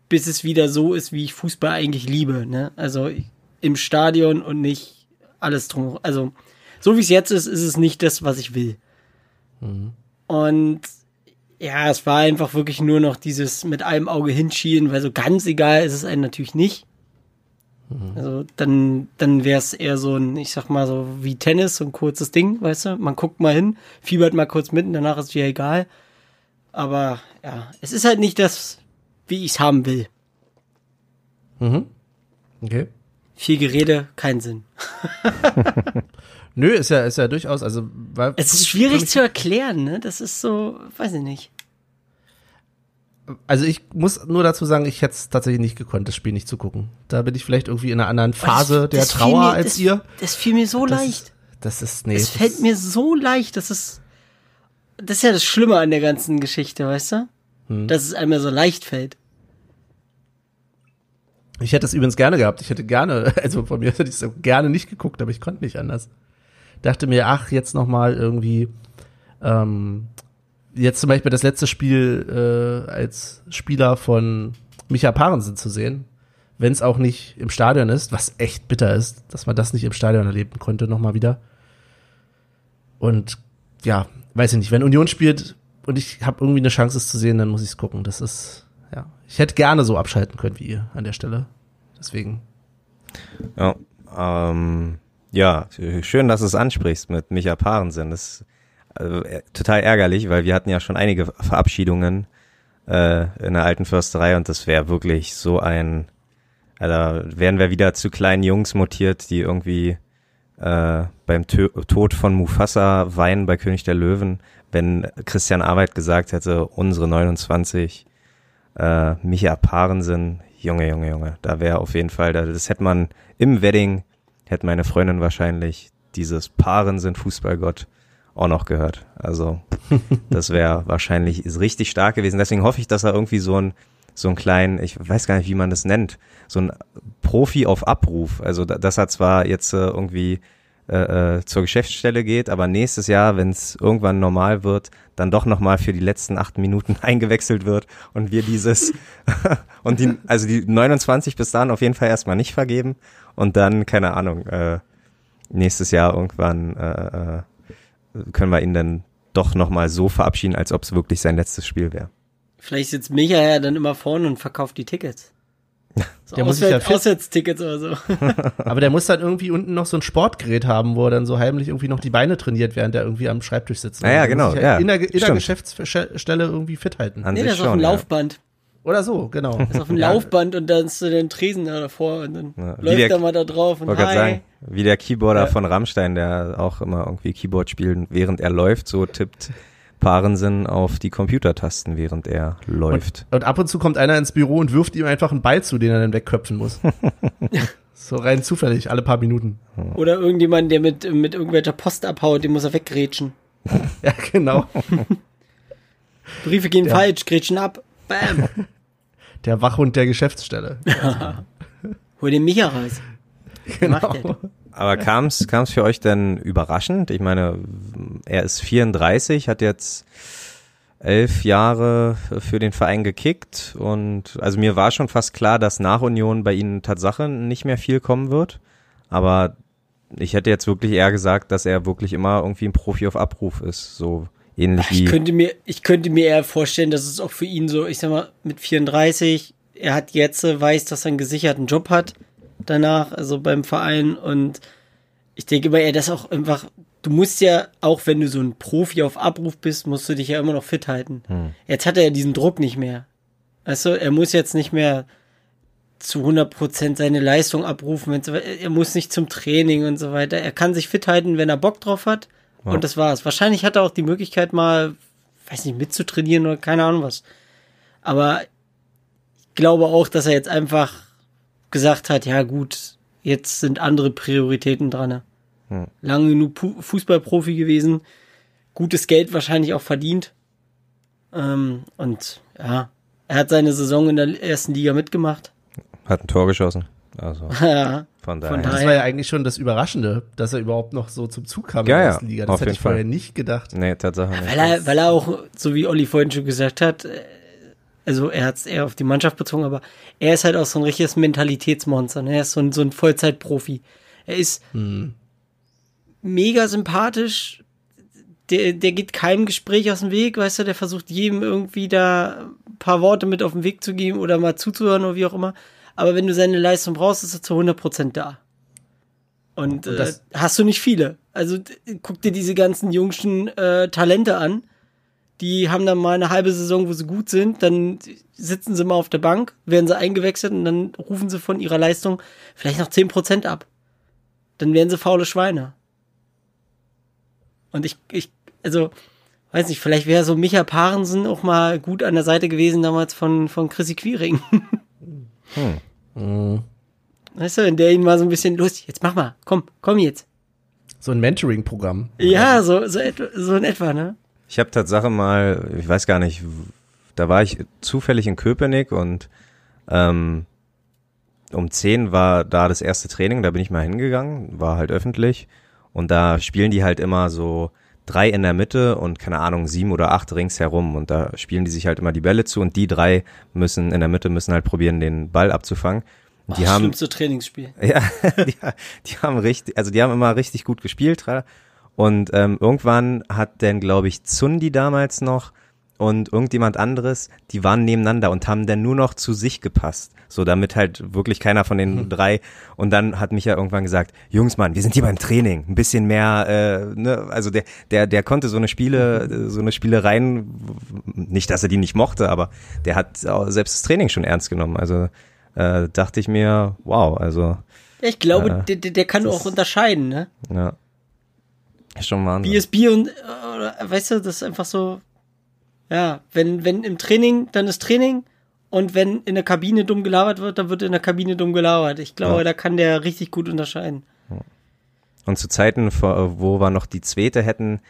[0.09, 2.47] bis es wieder so ist, wie ich Fußball eigentlich liebe.
[2.47, 2.73] Ne?
[2.77, 3.11] Also
[3.61, 5.07] im Stadion und nicht
[5.41, 5.99] alles drum.
[6.03, 6.33] Also
[6.81, 8.77] so wie es jetzt ist, ist es nicht das, was ich will.
[9.61, 9.93] Mhm.
[10.27, 10.81] Und
[11.61, 15.47] ja, es war einfach wirklich nur noch dieses mit einem Auge hinschielen, weil so ganz
[15.47, 16.87] egal ist es einem natürlich nicht.
[17.89, 18.13] Mhm.
[18.15, 21.85] Also dann, dann wäre es eher so ein, ich sag mal so wie Tennis, so
[21.85, 22.97] ein kurzes Ding, weißt du?
[22.97, 25.87] Man guckt mal hin, fiebert mal kurz mit und danach ist es wieder egal.
[26.71, 28.79] Aber ja, es ist halt nicht das,
[29.29, 30.09] wie ich es haben will.
[31.61, 31.87] Mhm.
[32.61, 32.89] Okay.
[33.37, 34.65] Viel Gerede, kein Sinn.
[36.55, 38.35] Nö, ist ja, ist ja durchaus, also, weil.
[38.37, 40.01] Es ist schwierig zu erklären, ne?
[40.01, 41.53] Das ist so, weiß ich nicht.
[43.47, 46.49] Also ich muss nur dazu sagen, ich hätte es tatsächlich nicht gekonnt, das Spiel nicht
[46.49, 46.89] zu gucken.
[47.09, 49.79] Da bin ich vielleicht irgendwie in einer anderen Phase das, der Trauer mir, als das,
[49.79, 50.05] ihr.
[50.21, 51.33] Das fiel mir so das, leicht.
[51.61, 52.15] Das ist, nee.
[52.15, 54.01] Das, fällt mir so leicht, das ist,
[54.97, 57.29] das ist ja das Schlimme an der ganzen Geschichte, weißt du?
[57.69, 57.89] Hm.
[57.89, 59.17] Dass es einem so leicht fällt.
[61.61, 62.61] Ich hätte es übrigens gerne gehabt.
[62.61, 65.65] Ich hätte gerne, also von mir hätte ich es gerne nicht geguckt, aber ich konnte
[65.65, 66.09] nicht anders
[66.83, 68.69] dachte mir, ach, jetzt noch mal irgendwie,
[69.43, 70.09] ähm,
[70.75, 74.53] jetzt zum Beispiel das letzte Spiel äh, als Spieler von
[74.89, 76.05] Micha Parensen zu sehen,
[76.59, 79.85] wenn es auch nicht im Stadion ist, was echt bitter ist, dass man das nicht
[79.85, 81.41] im Stadion erleben konnte, noch mal wieder.
[82.99, 83.39] Und
[83.85, 85.57] ja, weiß ich nicht, wenn Union spielt
[85.89, 88.05] und ich habe irgendwie eine Chance, es zu sehen, dann muss ich es gucken.
[88.05, 91.47] Das ist, ja, ich hätte gerne so abschalten können wie ihr an der Stelle.
[91.99, 92.43] Deswegen.
[93.57, 93.75] Ja,
[94.15, 94.99] ähm,
[95.31, 95.67] ja,
[96.03, 98.11] schön, dass du es ansprichst mit Micha Parensen.
[98.11, 98.45] Das ist
[98.95, 102.27] also, äh, total ärgerlich, weil wir hatten ja schon einige Verabschiedungen
[102.87, 106.09] äh, in der alten Försterei und das wäre wirklich so ein,
[106.79, 109.97] also wären wir wieder zu kleinen Jungs mutiert, die irgendwie
[110.59, 114.41] äh, beim Tö Tod von Mufasa weinen bei König der Löwen,
[114.73, 118.07] wenn Christian Arbeit gesagt hätte, unsere 29
[118.77, 123.63] äh, Micha Parensen, Junge, Junge, Junge, da wäre auf jeden Fall, das hätte man im
[123.63, 124.05] Wedding
[124.49, 127.87] hätte meine Freundin wahrscheinlich dieses Paaren sind Fußballgott
[128.35, 129.07] auch noch gehört.
[129.17, 129.61] Also
[130.31, 132.39] das wäre wahrscheinlich ist richtig stark gewesen.
[132.39, 133.75] Deswegen hoffe ich, dass er irgendwie so ein
[134.15, 136.73] so ein kleinen, ich weiß gar nicht, wie man das nennt, so ein
[137.23, 138.41] Profi auf Abruf.
[138.41, 140.41] Also dass er zwar jetzt äh, irgendwie
[140.89, 145.45] äh, äh, zur Geschäftsstelle geht, aber nächstes Jahr, wenn es irgendwann normal wird, dann doch
[145.45, 148.93] nochmal für die letzten acht Minuten eingewechselt wird und wir dieses
[149.83, 152.97] und die, also die 29 bis dahin auf jeden Fall erstmal nicht vergeben
[153.35, 154.79] und dann, keine Ahnung, äh,
[155.51, 157.43] nächstes Jahr irgendwann äh, äh,
[158.33, 161.93] können wir ihn dann doch nochmal so verabschieden, als ob es wirklich sein letztes Spiel
[161.93, 162.11] wäre.
[162.59, 165.33] Vielleicht sitzt Micha ja dann immer vorne und verkauft die Tickets.
[166.25, 167.97] So der muss sich ja Auswärtstickets oder so.
[168.59, 171.39] Aber der muss dann irgendwie unten noch so ein Sportgerät haben, wo er dann so
[171.39, 174.03] heimlich irgendwie noch die Beine trainiert, während er irgendwie am Schreibtisch sitzt.
[174.03, 174.55] Naja, genau.
[174.55, 177.25] Ja, ja, in der, in der Geschäftsstelle irgendwie fit halten.
[177.25, 178.41] An nee, das ist auf dem Laufband.
[178.85, 179.59] Oder so, genau.
[179.71, 182.99] Ist auf dem Laufband und dann ist den Tresen da davor und dann ja, läuft
[182.99, 184.15] der, er mal da drauf und hi.
[184.15, 185.47] Sagen, wie der Keyboarder ja.
[185.47, 189.51] von Rammstein, der auch immer irgendwie Keyboard spielt, während er läuft, so tippt
[190.01, 193.27] Parensen auf die Computertasten, während er läuft.
[193.31, 195.63] Und, und, ab und zu kommt einer ins Büro und wirft ihm einfach einen Ball
[195.63, 196.81] zu, den er dann wegköpfen muss.
[197.95, 199.59] so rein zufällig, alle paar Minuten.
[199.95, 203.33] Oder irgendjemand, der mit, mit irgendwelcher Post abhaut, den muss er weggrätschen.
[204.03, 204.67] ja, genau.
[206.45, 206.95] Briefe gehen ja.
[206.95, 207.83] falsch, grätschen ab.
[208.07, 208.49] Bam.
[209.45, 210.79] der Wachhund der Geschäftsstelle.
[212.21, 213.01] Hol den Micha raus.
[213.81, 214.37] Genau.
[214.79, 217.11] Aber kam es für euch denn überraschend?
[217.11, 217.59] Ich meine,
[218.27, 220.05] er ist 34, hat jetzt
[221.01, 226.01] elf Jahre für den Verein gekickt und also mir war schon fast klar, dass nach
[226.01, 228.61] Union bei ihnen Tatsache nicht mehr viel kommen wird.
[229.09, 229.57] Aber
[230.17, 233.61] ich hätte jetzt wirklich eher gesagt, dass er wirklich immer irgendwie ein Profi auf Abruf
[233.61, 233.97] ist.
[233.97, 237.69] So Ähnlich ich könnte mir, ich könnte mir eher vorstellen, dass es auch für ihn
[237.69, 241.91] so, ich sag mal, mit 34, er hat jetzt, weiß, dass er einen gesicherten Job
[241.91, 242.15] hat
[242.71, 244.61] danach, also beim Verein und
[245.35, 246.67] ich denke mal, er das auch einfach,
[247.03, 250.29] du musst ja, auch wenn du so ein Profi auf Abruf bist, musst du dich
[250.29, 251.23] ja immer noch fit halten.
[251.29, 251.55] Hm.
[251.67, 253.07] Jetzt hat er ja diesen Druck nicht mehr.
[253.65, 255.07] Also er muss jetzt nicht mehr
[256.01, 258.21] zu 100 Prozent seine Leistung abrufen,
[258.61, 260.39] er muss nicht zum Training und so weiter.
[260.39, 262.29] Er kann sich fit halten, wenn er Bock drauf hat
[262.65, 262.73] ja.
[262.73, 263.25] Und das war's.
[263.25, 264.95] Wahrscheinlich hat er auch die Möglichkeit mal,
[265.49, 267.23] weiß nicht, mitzutrainieren oder keine Ahnung was.
[268.03, 271.03] Aber ich glaube auch, dass er jetzt einfach
[271.71, 275.23] gesagt hat, ja gut, jetzt sind andere Prioritäten dran.
[275.69, 275.87] Hm.
[276.01, 278.01] Lange genug Fußballprofi gewesen,
[278.75, 280.33] gutes Geld wahrscheinlich auch verdient.
[281.33, 282.89] Ähm, und ja,
[283.29, 285.53] Er hat seine Saison in der ersten Liga mitgemacht.
[286.07, 286.87] Hat ein Tor geschossen.
[287.19, 288.07] Also Ja.
[288.23, 288.57] von Von daher.
[288.63, 291.69] Das daher- war ja eigentlich schon das Überraschende, dass er überhaupt noch so zum Zug
[291.69, 292.47] kam Ja, in der ja, ersten Liga.
[292.47, 293.05] Das auf hätte ich vorher Fall.
[293.05, 293.75] nicht gedacht.
[293.77, 294.47] nee, Tatsache nicht.
[294.47, 297.21] Weil er, weil er auch, so wie Olli vorhin schon gesagt hat, äh,
[298.09, 299.83] also er hat es eher auf die Mannschaft bezogen, aber
[300.19, 302.23] er ist halt auch so ein richtiges Mentalitätsmonster.
[302.23, 302.37] Ne?
[302.37, 303.83] Er ist so ein, so ein Vollzeitprofi.
[304.27, 304.63] Er ist
[306.23, 307.63] mega sympathisch.
[308.51, 312.49] Der, der geht keinem Gespräch aus dem Weg, weißt du, der versucht jedem irgendwie da
[312.67, 315.35] ein paar Worte mit auf den Weg zu geben oder mal zuzuhören oder wie auch
[315.35, 315.53] immer.
[315.97, 318.39] Aber wenn du seine Leistung brauchst, ist er zu 100% da.
[319.55, 321.19] Und, Und äh, das- hast du nicht viele.
[321.35, 321.59] Also
[322.03, 324.63] guck dir diese ganzen jungschen äh, Talente an.
[325.41, 327.99] Die haben dann mal eine halbe Saison, wo sie gut sind, dann
[328.33, 331.79] sitzen sie mal auf der Bank, werden sie eingewechselt und dann rufen sie von ihrer
[331.79, 332.21] Leistung
[332.55, 333.67] vielleicht noch 10% ab.
[334.59, 335.75] Dann werden sie faule Schweine.
[337.71, 338.31] Und ich, ich,
[338.63, 338.91] also,
[339.53, 343.15] weiß nicht, vielleicht wäre so Micha Parensen auch mal gut an der Seite gewesen damals
[343.15, 344.41] von, von Chrissy Quiring.
[347.35, 349.99] Weißt du, wenn der ihn mal so ein bisschen, los, jetzt mach mal, komm, komm
[349.99, 350.27] jetzt.
[350.99, 352.09] So ein Mentoring-Programm.
[352.19, 354.17] Ja, so, so, etwa, so in etwa, ne?
[354.49, 356.43] Ich habe Tatsache mal, ich weiß gar nicht,
[357.15, 359.29] da war ich zufällig in Köpenick und
[359.89, 360.47] ähm,
[361.53, 365.49] um 10 war da das erste Training, da bin ich mal hingegangen, war halt öffentlich
[365.93, 367.71] und da spielen die halt immer so
[368.07, 371.71] drei in der Mitte und keine Ahnung, sieben oder acht ringsherum und da spielen die
[371.71, 374.65] sich halt immer die Bälle zu und die drei müssen in der Mitte müssen halt
[374.65, 376.03] probieren, den Ball abzufangen.
[376.47, 377.75] Und die das haben, schlimmste Trainingsspiel.
[377.83, 378.03] ja,
[378.47, 378.55] die,
[379.07, 381.27] die haben richtig, also die haben immer richtig gut gespielt.
[381.99, 385.53] Und ähm, irgendwann hat dann, glaube ich, Zundi damals noch
[385.97, 390.13] und irgendjemand anderes, die waren nebeneinander und haben dann nur noch zu sich gepasst.
[390.29, 392.41] So, damit halt wirklich keiner von den drei.
[392.77, 395.65] Und dann hat Micha irgendwann gesagt, Jungs, Mann, wir sind hier beim Training.
[395.69, 399.61] Ein bisschen mehr, äh, ne, also der, der, der konnte so eine Spiele, äh, so
[399.61, 400.55] eine Spielereien,
[401.15, 402.51] nicht, dass er die nicht mochte, aber
[402.85, 404.77] der hat selbst das Training schon ernst genommen.
[404.77, 405.09] Also
[405.57, 407.59] äh, dachte ich mir, wow, also
[408.03, 408.59] Ja, ich glaube, Ja.
[408.61, 410.29] der, der der kann auch unterscheiden, ne?
[410.55, 410.75] ja.
[411.99, 412.63] Ist schon Wahnsinn.
[412.71, 413.13] Bier und, äh,
[413.91, 415.01] weißt du, das ist einfach so,
[415.91, 418.25] ja, wenn, wenn im Training, dann ist Training
[418.71, 421.99] und wenn in der Kabine dumm gelabert wird, dann wird in der Kabine dumm gelabert.
[421.99, 422.45] Ich glaube, Ja.
[422.45, 424.03] da kann der richtig gut unterscheiden.
[425.27, 427.81] Und zu Zeiten, vor- wo wir noch die Zweite hätten,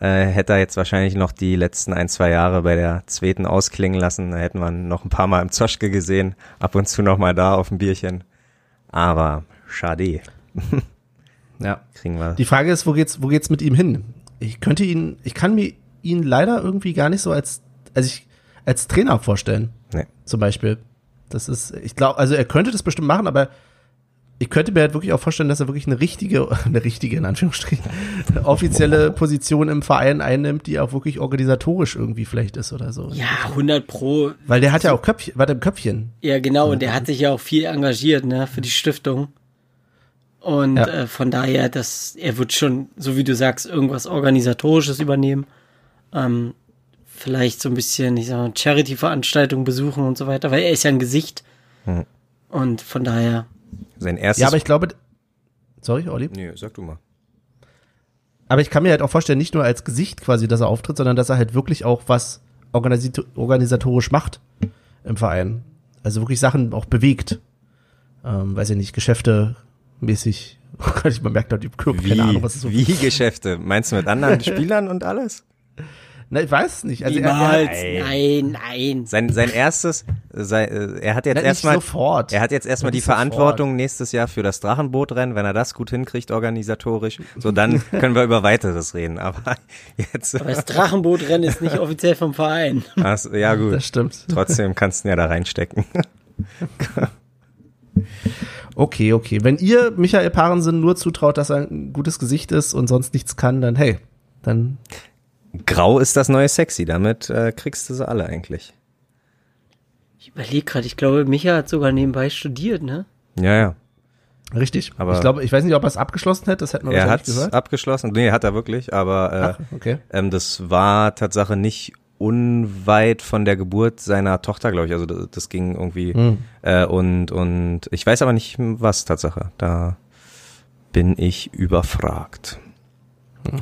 [0.00, 4.00] äh, hätte er jetzt wahrscheinlich noch die letzten ein, zwei Jahre bei der Zweiten ausklingen
[4.00, 4.30] lassen.
[4.32, 7.34] Da hätten wir noch ein paar Mal im Zoschke gesehen, ab und zu noch mal
[7.34, 8.24] da auf dem Bierchen.
[8.90, 10.20] Aber schade,
[11.60, 11.82] Ja.
[11.94, 12.34] kriegen wir.
[12.34, 14.04] Die Frage ist, wo geht's, wo geht's mit ihm hin?
[14.38, 17.62] Ich könnte ihn, ich kann mir ihn leider irgendwie gar nicht so als,
[17.94, 18.26] als ich,
[18.64, 19.70] als Trainer vorstellen.
[19.92, 20.06] Nee.
[20.24, 20.78] Zum Beispiel.
[21.28, 23.50] Das ist, ich glaube, also er könnte das bestimmt machen, aber
[24.42, 27.26] ich könnte mir halt wirklich auch vorstellen, dass er wirklich eine richtige, eine richtige, in
[27.26, 27.84] Anführungsstrichen,
[28.44, 33.10] offizielle Position im Verein einnimmt, die auch wirklich organisatorisch irgendwie vielleicht ist oder so.
[33.12, 34.32] Ja, 100 pro.
[34.46, 36.12] Weil der hat ja auch Köpfchen, warte, im Köpfchen.
[36.22, 39.28] Ja, genau, und der hat sich ja auch viel engagiert, ne, für die Stiftung.
[40.40, 40.86] Und Ja.
[40.86, 45.46] äh, von daher, dass er wird schon, so wie du sagst, irgendwas Organisatorisches übernehmen.
[46.12, 46.54] Ähm,
[47.06, 50.82] vielleicht so ein bisschen, ich sag mal, Charity-Veranstaltungen besuchen und so weiter, weil er ist
[50.82, 51.44] ja ein Gesicht.
[51.84, 52.06] Hm.
[52.48, 53.46] Und von daher,
[53.98, 54.40] Sein erstes.
[54.40, 54.88] Ja, aber ich glaube,
[55.82, 56.30] sorry, Olli.
[56.34, 56.98] nee, sag du mal.
[58.48, 60.96] Aber ich kann mir halt auch vorstellen, nicht nur als Gesicht quasi, dass er auftritt,
[60.96, 62.40] sondern dass er halt wirklich auch was
[62.72, 64.40] organisatorisch macht
[65.04, 65.62] im Verein.
[66.02, 67.38] Also wirklich Sachen auch bewegt.
[68.24, 69.54] Ähm, weiß ich nicht, Geschäfte
[70.00, 70.58] mäßig.
[70.78, 72.70] Oh Gott, ich man merkt halt, ich habe keine Ahnung, was ist so.
[72.70, 73.58] wie Geschäfte?
[73.58, 75.44] Meinst du mit anderen Spielern und alles?
[76.32, 77.04] Na, ich weiß es nicht.
[77.04, 79.06] Also er, er, niemals, nein, nein.
[79.06, 82.32] Sein, sein erstes, sein, äh, er hat jetzt erstmal, sofort.
[82.32, 83.16] er hat jetzt erstmal die sofort.
[83.16, 85.34] Verantwortung nächstes Jahr für das Drachenbootrennen.
[85.34, 89.18] Wenn er das gut hinkriegt organisatorisch, so dann können wir über weiteres reden.
[89.18, 89.56] Aber
[89.96, 92.84] jetzt, Aber das Drachenbootrennen ist nicht offiziell vom Verein.
[93.02, 93.72] Ach, ja gut.
[93.72, 94.26] das stimmt.
[94.32, 95.84] Trotzdem kannst du ihn ja da reinstecken.
[98.74, 99.40] Okay, okay.
[99.42, 103.36] Wenn ihr Michael Parensen nur zutraut, dass er ein gutes Gesicht ist und sonst nichts
[103.36, 103.98] kann, dann hey,
[104.42, 104.78] dann
[105.66, 106.84] Grau ist das neue Sexy.
[106.84, 108.72] Damit äh, kriegst du sie alle eigentlich.
[110.18, 113.06] Ich überlege gerade, ich glaube, Micha hat sogar nebenbei studiert, ne?
[113.40, 113.74] Ja, ja.
[114.54, 114.92] richtig.
[114.98, 117.02] Aber- ich glaube, ich weiß nicht, ob er es abgeschlossen hat, das hätten wir Er
[117.04, 117.54] hat wahrscheinlich gehört.
[117.54, 118.10] abgeschlossen.
[118.12, 118.92] Nee, hat er wirklich.
[118.94, 119.98] Aber äh, Ach, okay.
[120.12, 124.92] Ähm, das war Tatsache nicht unweit von der Geburt seiner Tochter, glaube ich.
[124.92, 126.38] Also das, das ging irgendwie Hm.
[126.62, 129.50] äh, und und ich weiß aber nicht was Tatsache.
[129.58, 129.96] Da
[130.92, 132.58] bin ich überfragt.
[133.50, 133.60] Hm.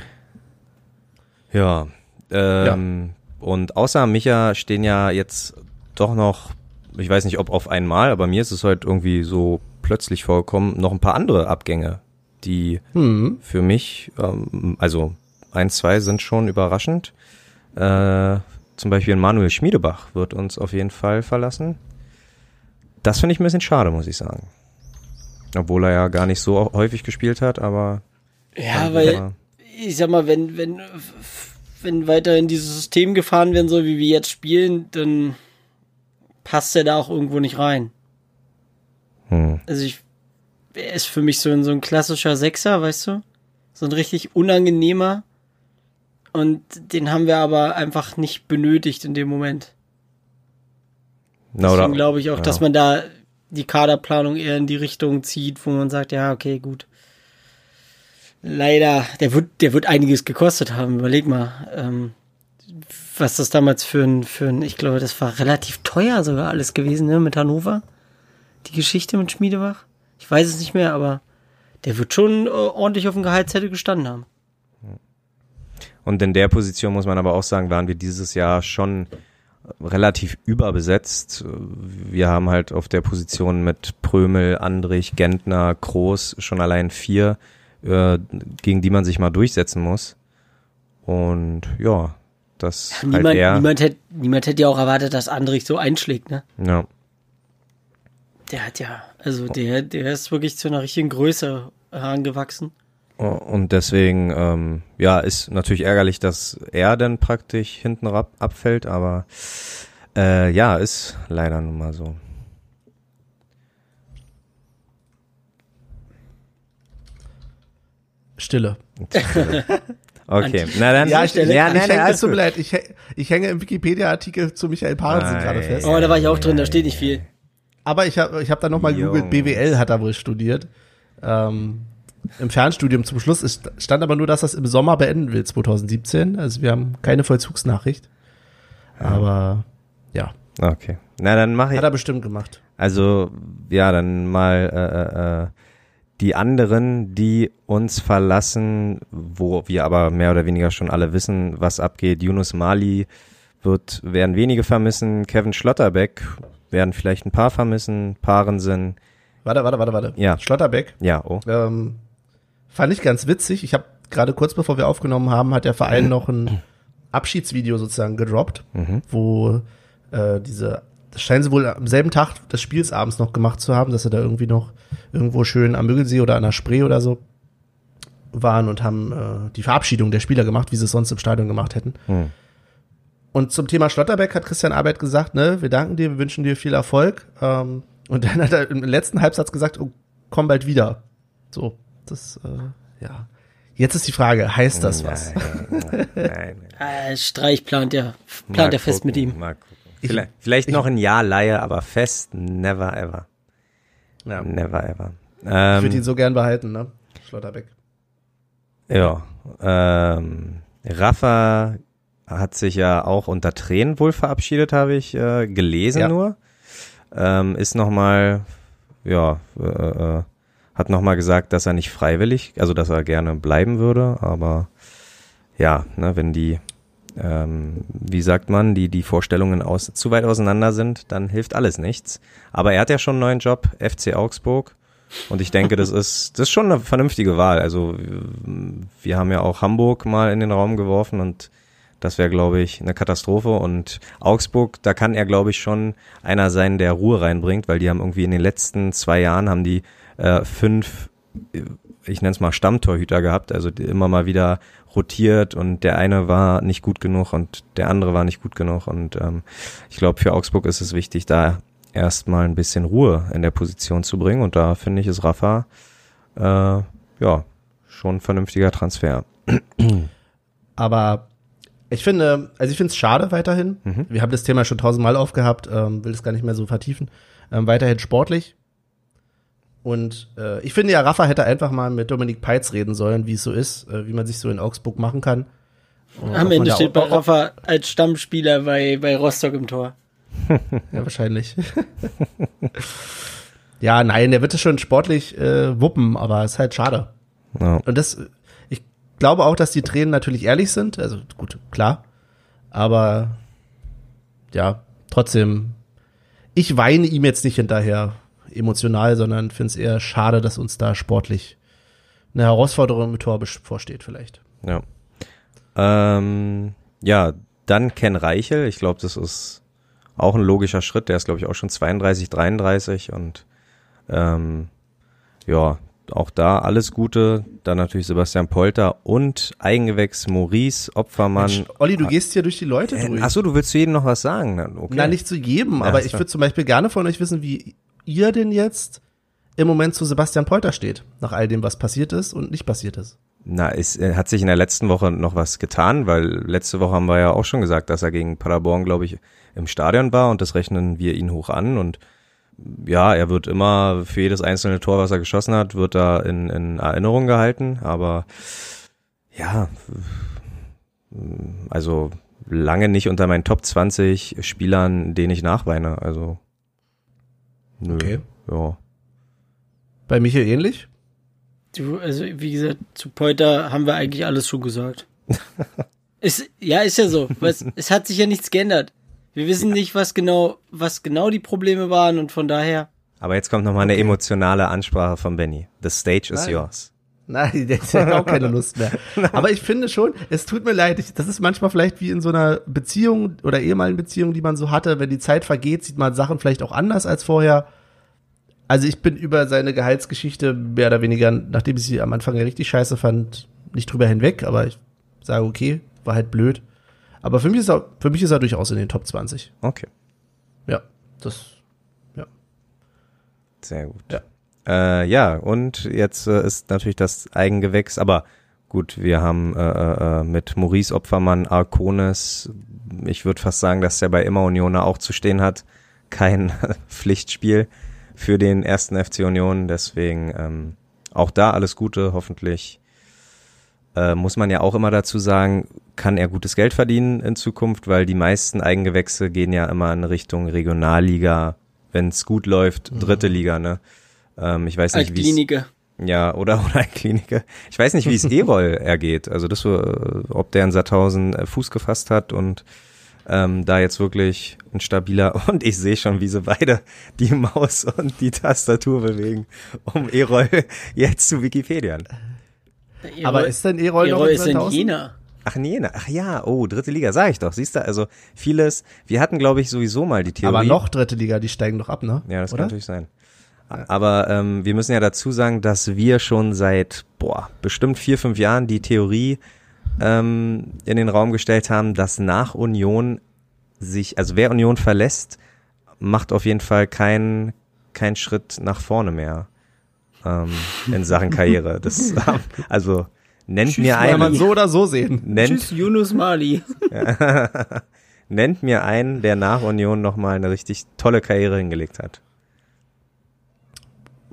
[1.52, 1.86] Ja.
[2.30, 5.54] Ähm, Und außer Micha stehen ja jetzt
[5.94, 6.50] doch noch,
[6.96, 10.78] ich weiß nicht, ob auf einmal, aber mir ist es heute irgendwie so plötzlich vorgekommen,
[10.80, 12.00] noch ein paar andere Abgänge,
[12.44, 13.38] die Hm.
[13.40, 15.14] für mich, ähm, also
[15.52, 17.12] eins, zwei sind schon überraschend.
[17.76, 18.38] Äh,
[18.76, 21.76] zum Beispiel Manuel Schmiedebach wird uns auf jeden Fall verlassen.
[23.02, 24.48] Das finde ich ein bisschen schade, muss ich sagen.
[25.56, 28.02] Obwohl er ja gar nicht so häufig gespielt hat, aber.
[28.56, 29.32] Ja, weil,
[29.80, 30.80] ich sag mal, wenn, wenn,
[31.82, 35.36] wenn weiterhin dieses System gefahren werden soll, wie wir jetzt spielen, dann
[36.44, 37.90] passt er da auch irgendwo nicht rein.
[39.28, 39.60] Hm.
[39.66, 40.00] Also ich,
[40.74, 43.22] er ist für mich so ein, so ein klassischer Sechser, weißt du?
[43.74, 45.22] So ein richtig unangenehmer.
[46.38, 49.74] Und den haben wir aber einfach nicht benötigt in dem Moment.
[51.52, 52.42] Deswegen glaube ich auch, ja.
[52.42, 53.02] dass man da
[53.50, 56.86] die Kaderplanung eher in die Richtung zieht, wo man sagt, ja, okay, gut.
[58.42, 61.00] Leider, der wird, der wird einiges gekostet haben.
[61.00, 62.12] Überleg mal, ähm,
[63.16, 66.74] was das damals für ein, für ein, ich glaube, das war relativ teuer sogar alles
[66.74, 67.82] gewesen, ne, mit Hannover.
[68.66, 69.84] Die Geschichte mit Schmiedebach.
[70.18, 71.20] Ich weiß es nicht mehr, aber
[71.84, 74.26] der wird schon äh, ordentlich auf dem Gehaltszettel gestanden haben.
[76.08, 79.08] Und in der Position muss man aber auch sagen, waren wir dieses Jahr schon
[79.78, 81.44] relativ überbesetzt.
[81.46, 87.36] Wir haben halt auf der Position mit Prömel, Andrich, Gentner, Groß schon allein vier,
[87.82, 88.18] äh,
[88.62, 90.16] gegen die man sich mal durchsetzen muss.
[91.04, 92.14] Und ja,
[92.56, 95.76] das ja, niemand, halt eher niemand, hätte, niemand hätte ja auch erwartet, dass Andrich so
[95.76, 96.42] einschlägt, ne?
[96.56, 96.86] Ja.
[98.50, 102.72] Der hat ja, also der, der ist wirklich zu einer richtigen Größe herangewachsen.
[103.18, 109.26] Und deswegen, ähm, ja, ist natürlich ärgerlich, dass er dann praktisch hinten ab, abfällt, aber
[110.16, 112.14] äh, ja, ist leider nun mal so.
[118.36, 118.76] Stille.
[120.30, 121.08] Okay, na dann.
[121.08, 122.76] Ja, ich, ja, ja, ich, ja, es tut mir leid, ich,
[123.16, 125.86] ich hänge im Wikipedia-Artikel zu Michael Parensen gerade fest.
[125.86, 127.22] Oh, da war ich auch drin, da steht nicht viel.
[127.82, 130.68] Aber ich habe ich hab da nochmal gegoogelt, BWL hat er wohl studiert.
[131.22, 131.86] Ähm,
[132.38, 133.42] im Fernstudium zum Schluss.
[133.42, 136.38] Es stand aber nur, dass das im Sommer beenden will, 2017.
[136.38, 138.08] Also wir haben keine Vollzugsnachricht.
[138.98, 139.64] Aber
[140.12, 140.32] ja.
[140.60, 140.98] Okay.
[141.20, 141.78] Na, dann mache ich.
[141.78, 142.60] Hat er bestimmt gemacht.
[142.76, 143.30] Also,
[143.70, 145.46] ja, dann mal äh, äh, äh,
[146.20, 151.80] die anderen, die uns verlassen, wo wir aber mehr oder weniger schon alle wissen, was
[151.80, 152.22] abgeht.
[152.22, 153.06] Yunus Mali
[153.62, 155.26] wird, werden wenige vermissen.
[155.26, 156.22] Kevin Schlotterbeck
[156.70, 158.16] werden vielleicht ein paar vermissen.
[158.20, 158.58] Paaren
[159.44, 160.12] Warte, warte, warte, warte.
[160.16, 160.38] Ja.
[160.38, 160.94] Schlotterbeck.
[161.00, 161.40] Ja, oh.
[161.48, 161.96] Ähm,
[162.68, 163.64] Fand ich ganz witzig.
[163.64, 166.62] Ich habe gerade kurz bevor wir aufgenommen haben, hat der Verein noch ein
[167.12, 169.02] Abschiedsvideo sozusagen gedroppt, mhm.
[169.10, 169.62] wo
[170.10, 173.74] äh, diese, das scheinen sie wohl am selben Tag des Spiels abends noch gemacht zu
[173.74, 174.72] haben, dass sie da irgendwie noch
[175.12, 177.18] irgendwo schön am Müggelsee oder an der Spree oder so
[178.32, 181.48] waren und haben äh, die Verabschiedung der Spieler gemacht, wie sie es sonst im Stadion
[181.48, 181.94] gemacht hätten.
[182.06, 182.30] Mhm.
[183.32, 186.56] Und zum Thema Schlotterbeck hat Christian Arbeit gesagt, ne, wir danken dir, wir wünschen dir
[186.56, 187.26] viel Erfolg.
[187.40, 189.90] Ähm, und dann hat er im letzten Halbsatz gesagt, oh,
[190.30, 191.02] komm bald wieder.
[191.50, 191.76] So,
[192.10, 193.28] das, äh, ja.
[193.74, 195.34] Jetzt ist die Frage, heißt das was?
[195.34, 196.56] Nein, nein, nein.
[196.80, 198.14] Äh, Streich plant ja,
[198.52, 199.38] plant ja fest mit ihm.
[199.38, 199.68] Mal gucken.
[200.00, 203.26] Vielleicht, vielleicht noch ein Jahr Laie, aber fest, never ever.
[204.24, 204.42] Ja.
[204.42, 205.12] Never ever.
[205.44, 206.86] Ähm, ich würde ihn so gern behalten, ne?
[207.28, 207.66] Schlotterbeck.
[208.88, 209.22] Ja.
[209.60, 211.76] Ähm, Rafa
[212.26, 216.08] hat sich ja auch unter Tränen wohl verabschiedet, habe ich äh, gelesen ja.
[216.08, 216.36] nur.
[217.14, 218.42] Ähm, ist nochmal,
[219.04, 220.22] ja, äh, äh,
[220.78, 224.68] hat nochmal gesagt, dass er nicht freiwillig, also dass er gerne bleiben würde, aber
[225.58, 226.60] ja, ne, wenn die,
[227.20, 231.78] ähm, wie sagt man, die, die Vorstellungen aus, zu weit auseinander sind, dann hilft alles
[231.78, 232.20] nichts.
[232.52, 234.76] Aber er hat ja schon einen neuen Job, FC Augsburg.
[235.28, 237.58] Und ich denke, das ist, das ist schon eine vernünftige Wahl.
[237.58, 237.96] Also
[239.02, 241.50] wir haben ja auch Hamburg mal in den Raum geworfen und
[241.98, 243.48] das wäre, glaube ich, eine Katastrophe.
[243.48, 247.90] Und Augsburg, da kann er, glaube ich, schon einer sein, der Ruhe reinbringt, weil die
[247.90, 249.82] haben irgendwie in den letzten zwei Jahren haben die
[250.18, 251.08] äh, fünf,
[252.04, 254.60] ich nenne es mal Stammtorhüter gehabt, also immer mal wieder
[254.94, 258.86] rotiert und der eine war nicht gut genug und der andere war nicht gut genug.
[258.86, 259.42] Und ähm,
[259.90, 261.58] ich glaube, für Augsburg ist es wichtig, da
[261.92, 264.42] erstmal ein bisschen Ruhe in der Position zu bringen.
[264.42, 265.66] Und da finde ich, ist Rafa
[266.36, 267.44] äh, ja
[267.86, 269.24] schon ein vernünftiger Transfer.
[270.76, 271.28] Aber
[271.90, 273.78] ich finde, also ich finde es schade weiterhin.
[273.84, 274.06] Mhm.
[274.08, 277.10] Wir haben das Thema schon tausendmal aufgehabt, ähm, will es gar nicht mehr so vertiefen.
[277.50, 278.56] Ähm, weiterhin sportlich
[279.88, 283.32] und äh, ich finde ja, Rafa hätte einfach mal mit Dominik Peitz reden sollen, wie
[283.32, 285.46] es so ist, äh, wie man sich so in Augsburg machen kann.
[286.20, 289.94] Und Am Ende steht bei Rafa als Stammspieler bei, bei Rostock im Tor.
[290.50, 290.58] ja,
[290.92, 291.56] wahrscheinlich.
[293.80, 297.08] ja, nein, der wird es schon sportlich äh, wuppen, aber ist halt schade.
[297.58, 297.80] Ja.
[297.86, 298.18] Und das,
[298.68, 298.82] ich
[299.18, 300.98] glaube auch, dass die Tränen natürlich ehrlich sind.
[300.98, 302.04] Also gut, klar.
[302.68, 303.38] Aber
[304.52, 305.70] ja, trotzdem,
[306.52, 308.12] ich weine ihm jetzt nicht hinterher
[308.58, 311.56] emotional, sondern finde es eher schade, dass uns da sportlich
[312.34, 314.40] eine Herausforderung mit Tor vorsteht vielleicht.
[314.66, 314.82] Ja.
[315.76, 317.32] Ähm, ja,
[317.66, 318.66] dann Ken Reichel.
[318.66, 319.62] Ich glaube, das ist
[320.16, 321.08] auch ein logischer Schritt.
[321.08, 323.46] Der ist, glaube ich, auch schon 32, 33 und
[324.08, 324.68] ähm,
[325.46, 325.78] ja,
[326.10, 327.44] auch da alles Gute.
[327.64, 331.50] Dann natürlich Sebastian Polter und Eigengewächs Maurice Opfermann.
[331.50, 333.22] Mensch, Olli, du gehst hier durch die Leute äh, durch.
[333.22, 334.78] Achso, du willst zu jedem noch was sagen?
[334.78, 334.94] Okay.
[334.96, 337.76] Nein, nicht zu jedem, ja, aber ich würde zum Beispiel gerne von euch wissen, wie
[338.08, 339.02] ihr denn jetzt
[339.56, 342.96] im Moment zu Sebastian Polter steht, nach all dem, was passiert ist und nicht passiert
[342.96, 343.18] ist.
[343.44, 346.94] Na, es äh, hat sich in der letzten Woche noch was getan, weil letzte Woche
[346.94, 349.18] haben wir ja auch schon gesagt, dass er gegen Paderborn, glaube ich,
[349.54, 351.98] im Stadion war und das rechnen wir ihn hoch an und
[352.86, 356.50] ja, er wird immer für jedes einzelne Tor, was er geschossen hat, wird da in,
[356.50, 358.26] in Erinnerung gehalten, aber
[359.36, 359.68] ja,
[361.70, 362.10] also
[362.46, 366.38] lange nicht unter meinen Top 20 Spielern, denen ich nachweine, also
[367.80, 368.18] nö, okay.
[368.50, 368.78] ja.
[370.08, 370.88] Bei Michael ähnlich?
[371.76, 375.06] Du, also wie gesagt, zu Polter haben wir eigentlich alles schon gesagt.
[376.20, 377.28] ist, ja, ist ja so.
[377.40, 378.92] Was, es hat sich ja nichts geändert.
[379.34, 379.74] Wir wissen ja.
[379.74, 382.88] nicht, was genau, was genau die Probleme waren und von daher.
[383.20, 384.02] Aber jetzt kommt nochmal eine okay.
[384.02, 385.68] emotionale Ansprache von Benny.
[385.82, 386.50] The stage is Nein.
[386.50, 386.92] yours.
[387.30, 388.90] Nein, der hat auch keine Lust mehr.
[389.32, 392.22] Aber ich finde schon, es tut mir leid, ich, das ist manchmal vielleicht wie in
[392.22, 394.98] so einer Beziehung oder ehemaligen Beziehung, die man so hatte.
[394.98, 397.66] Wenn die Zeit vergeht, sieht man Sachen vielleicht auch anders als vorher.
[398.66, 402.44] Also ich bin über seine Gehaltsgeschichte mehr oder weniger, nachdem ich sie am Anfang ja
[402.44, 404.78] richtig scheiße fand, nicht drüber hinweg, aber ich
[405.22, 406.62] sage, okay, war halt blöd.
[407.20, 409.52] Aber für mich ist er, für mich ist er durchaus in den Top 20.
[409.60, 409.88] Okay.
[410.66, 410.80] Ja,
[411.20, 411.56] das,
[412.16, 412.26] ja.
[413.60, 414.02] Sehr gut.
[414.10, 414.22] Ja.
[414.68, 418.24] Äh, ja, und jetzt äh, ist natürlich das Eigengewächs, aber
[418.68, 422.50] gut, wir haben äh, äh, äh mit Maurice Opfermann, Arcones,
[423.06, 425.64] ich würde fast sagen, dass er bei Immer Unioner auch zu stehen hat,
[426.10, 426.52] kein
[426.88, 427.66] Pflichtspiel
[428.14, 429.68] für den ersten FC Union.
[429.68, 430.76] Deswegen ähm,
[431.12, 432.80] auch da alles Gute, hoffentlich.
[433.96, 437.88] Äh, muss man ja auch immer dazu sagen, kann er gutes Geld verdienen in Zukunft,
[437.88, 441.56] weil die meisten Eigengewächse gehen ja immer in Richtung Regionalliga,
[441.92, 443.00] wenn es gut läuft, mhm.
[443.00, 443.80] dritte Liga, ne?
[444.38, 445.46] Ähm, ich weiß nicht, wie
[446.04, 447.42] ja, oder, oder ein Kliniker.
[447.70, 449.28] Ich weiß nicht, wie es Erol ergeht.
[449.28, 452.64] Also das, so, äh, ob der in Sandhausen äh, Fuß gefasst hat und
[453.28, 456.80] ähm, da jetzt wirklich ein stabiler und ich sehe schon, wie sie beide
[457.18, 459.46] die Maus und die Tastatur bewegen,
[459.84, 460.48] um Erol
[460.94, 462.04] jetzt zu Wikipedian.
[463.02, 465.14] Erol, Aber ist denn Erol, Erol noch in ist in Jena?
[465.44, 465.92] Ach, in Jena.
[465.94, 467.52] Ach ja, oh, dritte Liga, sag ich doch.
[467.52, 470.56] Siehst du, also vieles, wir hatten, glaube ich, sowieso mal die Theorie.
[470.56, 472.22] Aber noch dritte Liga, die steigen doch ab, ne?
[472.28, 472.62] Ja, das Oder?
[472.62, 473.06] kann natürlich sein.
[473.68, 478.38] Aber ähm, wir müssen ja dazu sagen, dass wir schon seit, boah, bestimmt vier, fünf
[478.38, 479.38] Jahren die Theorie
[480.00, 483.20] ähm, in den Raum gestellt haben, dass nach Union
[483.78, 485.38] sich, also wer Union verlässt,
[485.98, 487.52] macht auf jeden Fall keinen
[487.92, 489.48] kein Schritt nach vorne mehr
[490.24, 490.52] ähm,
[490.86, 491.80] in Sachen Karriere.
[491.80, 492.14] Das,
[492.68, 493.06] also
[493.46, 494.12] nennt Tschüss, mir einen.
[494.12, 495.22] Kann man so oder so sehen.
[495.24, 496.62] Nennt, Tschüss, Yunus Mali.
[498.28, 502.22] nennt mir einen, der nach Union nochmal eine richtig tolle Karriere hingelegt hat.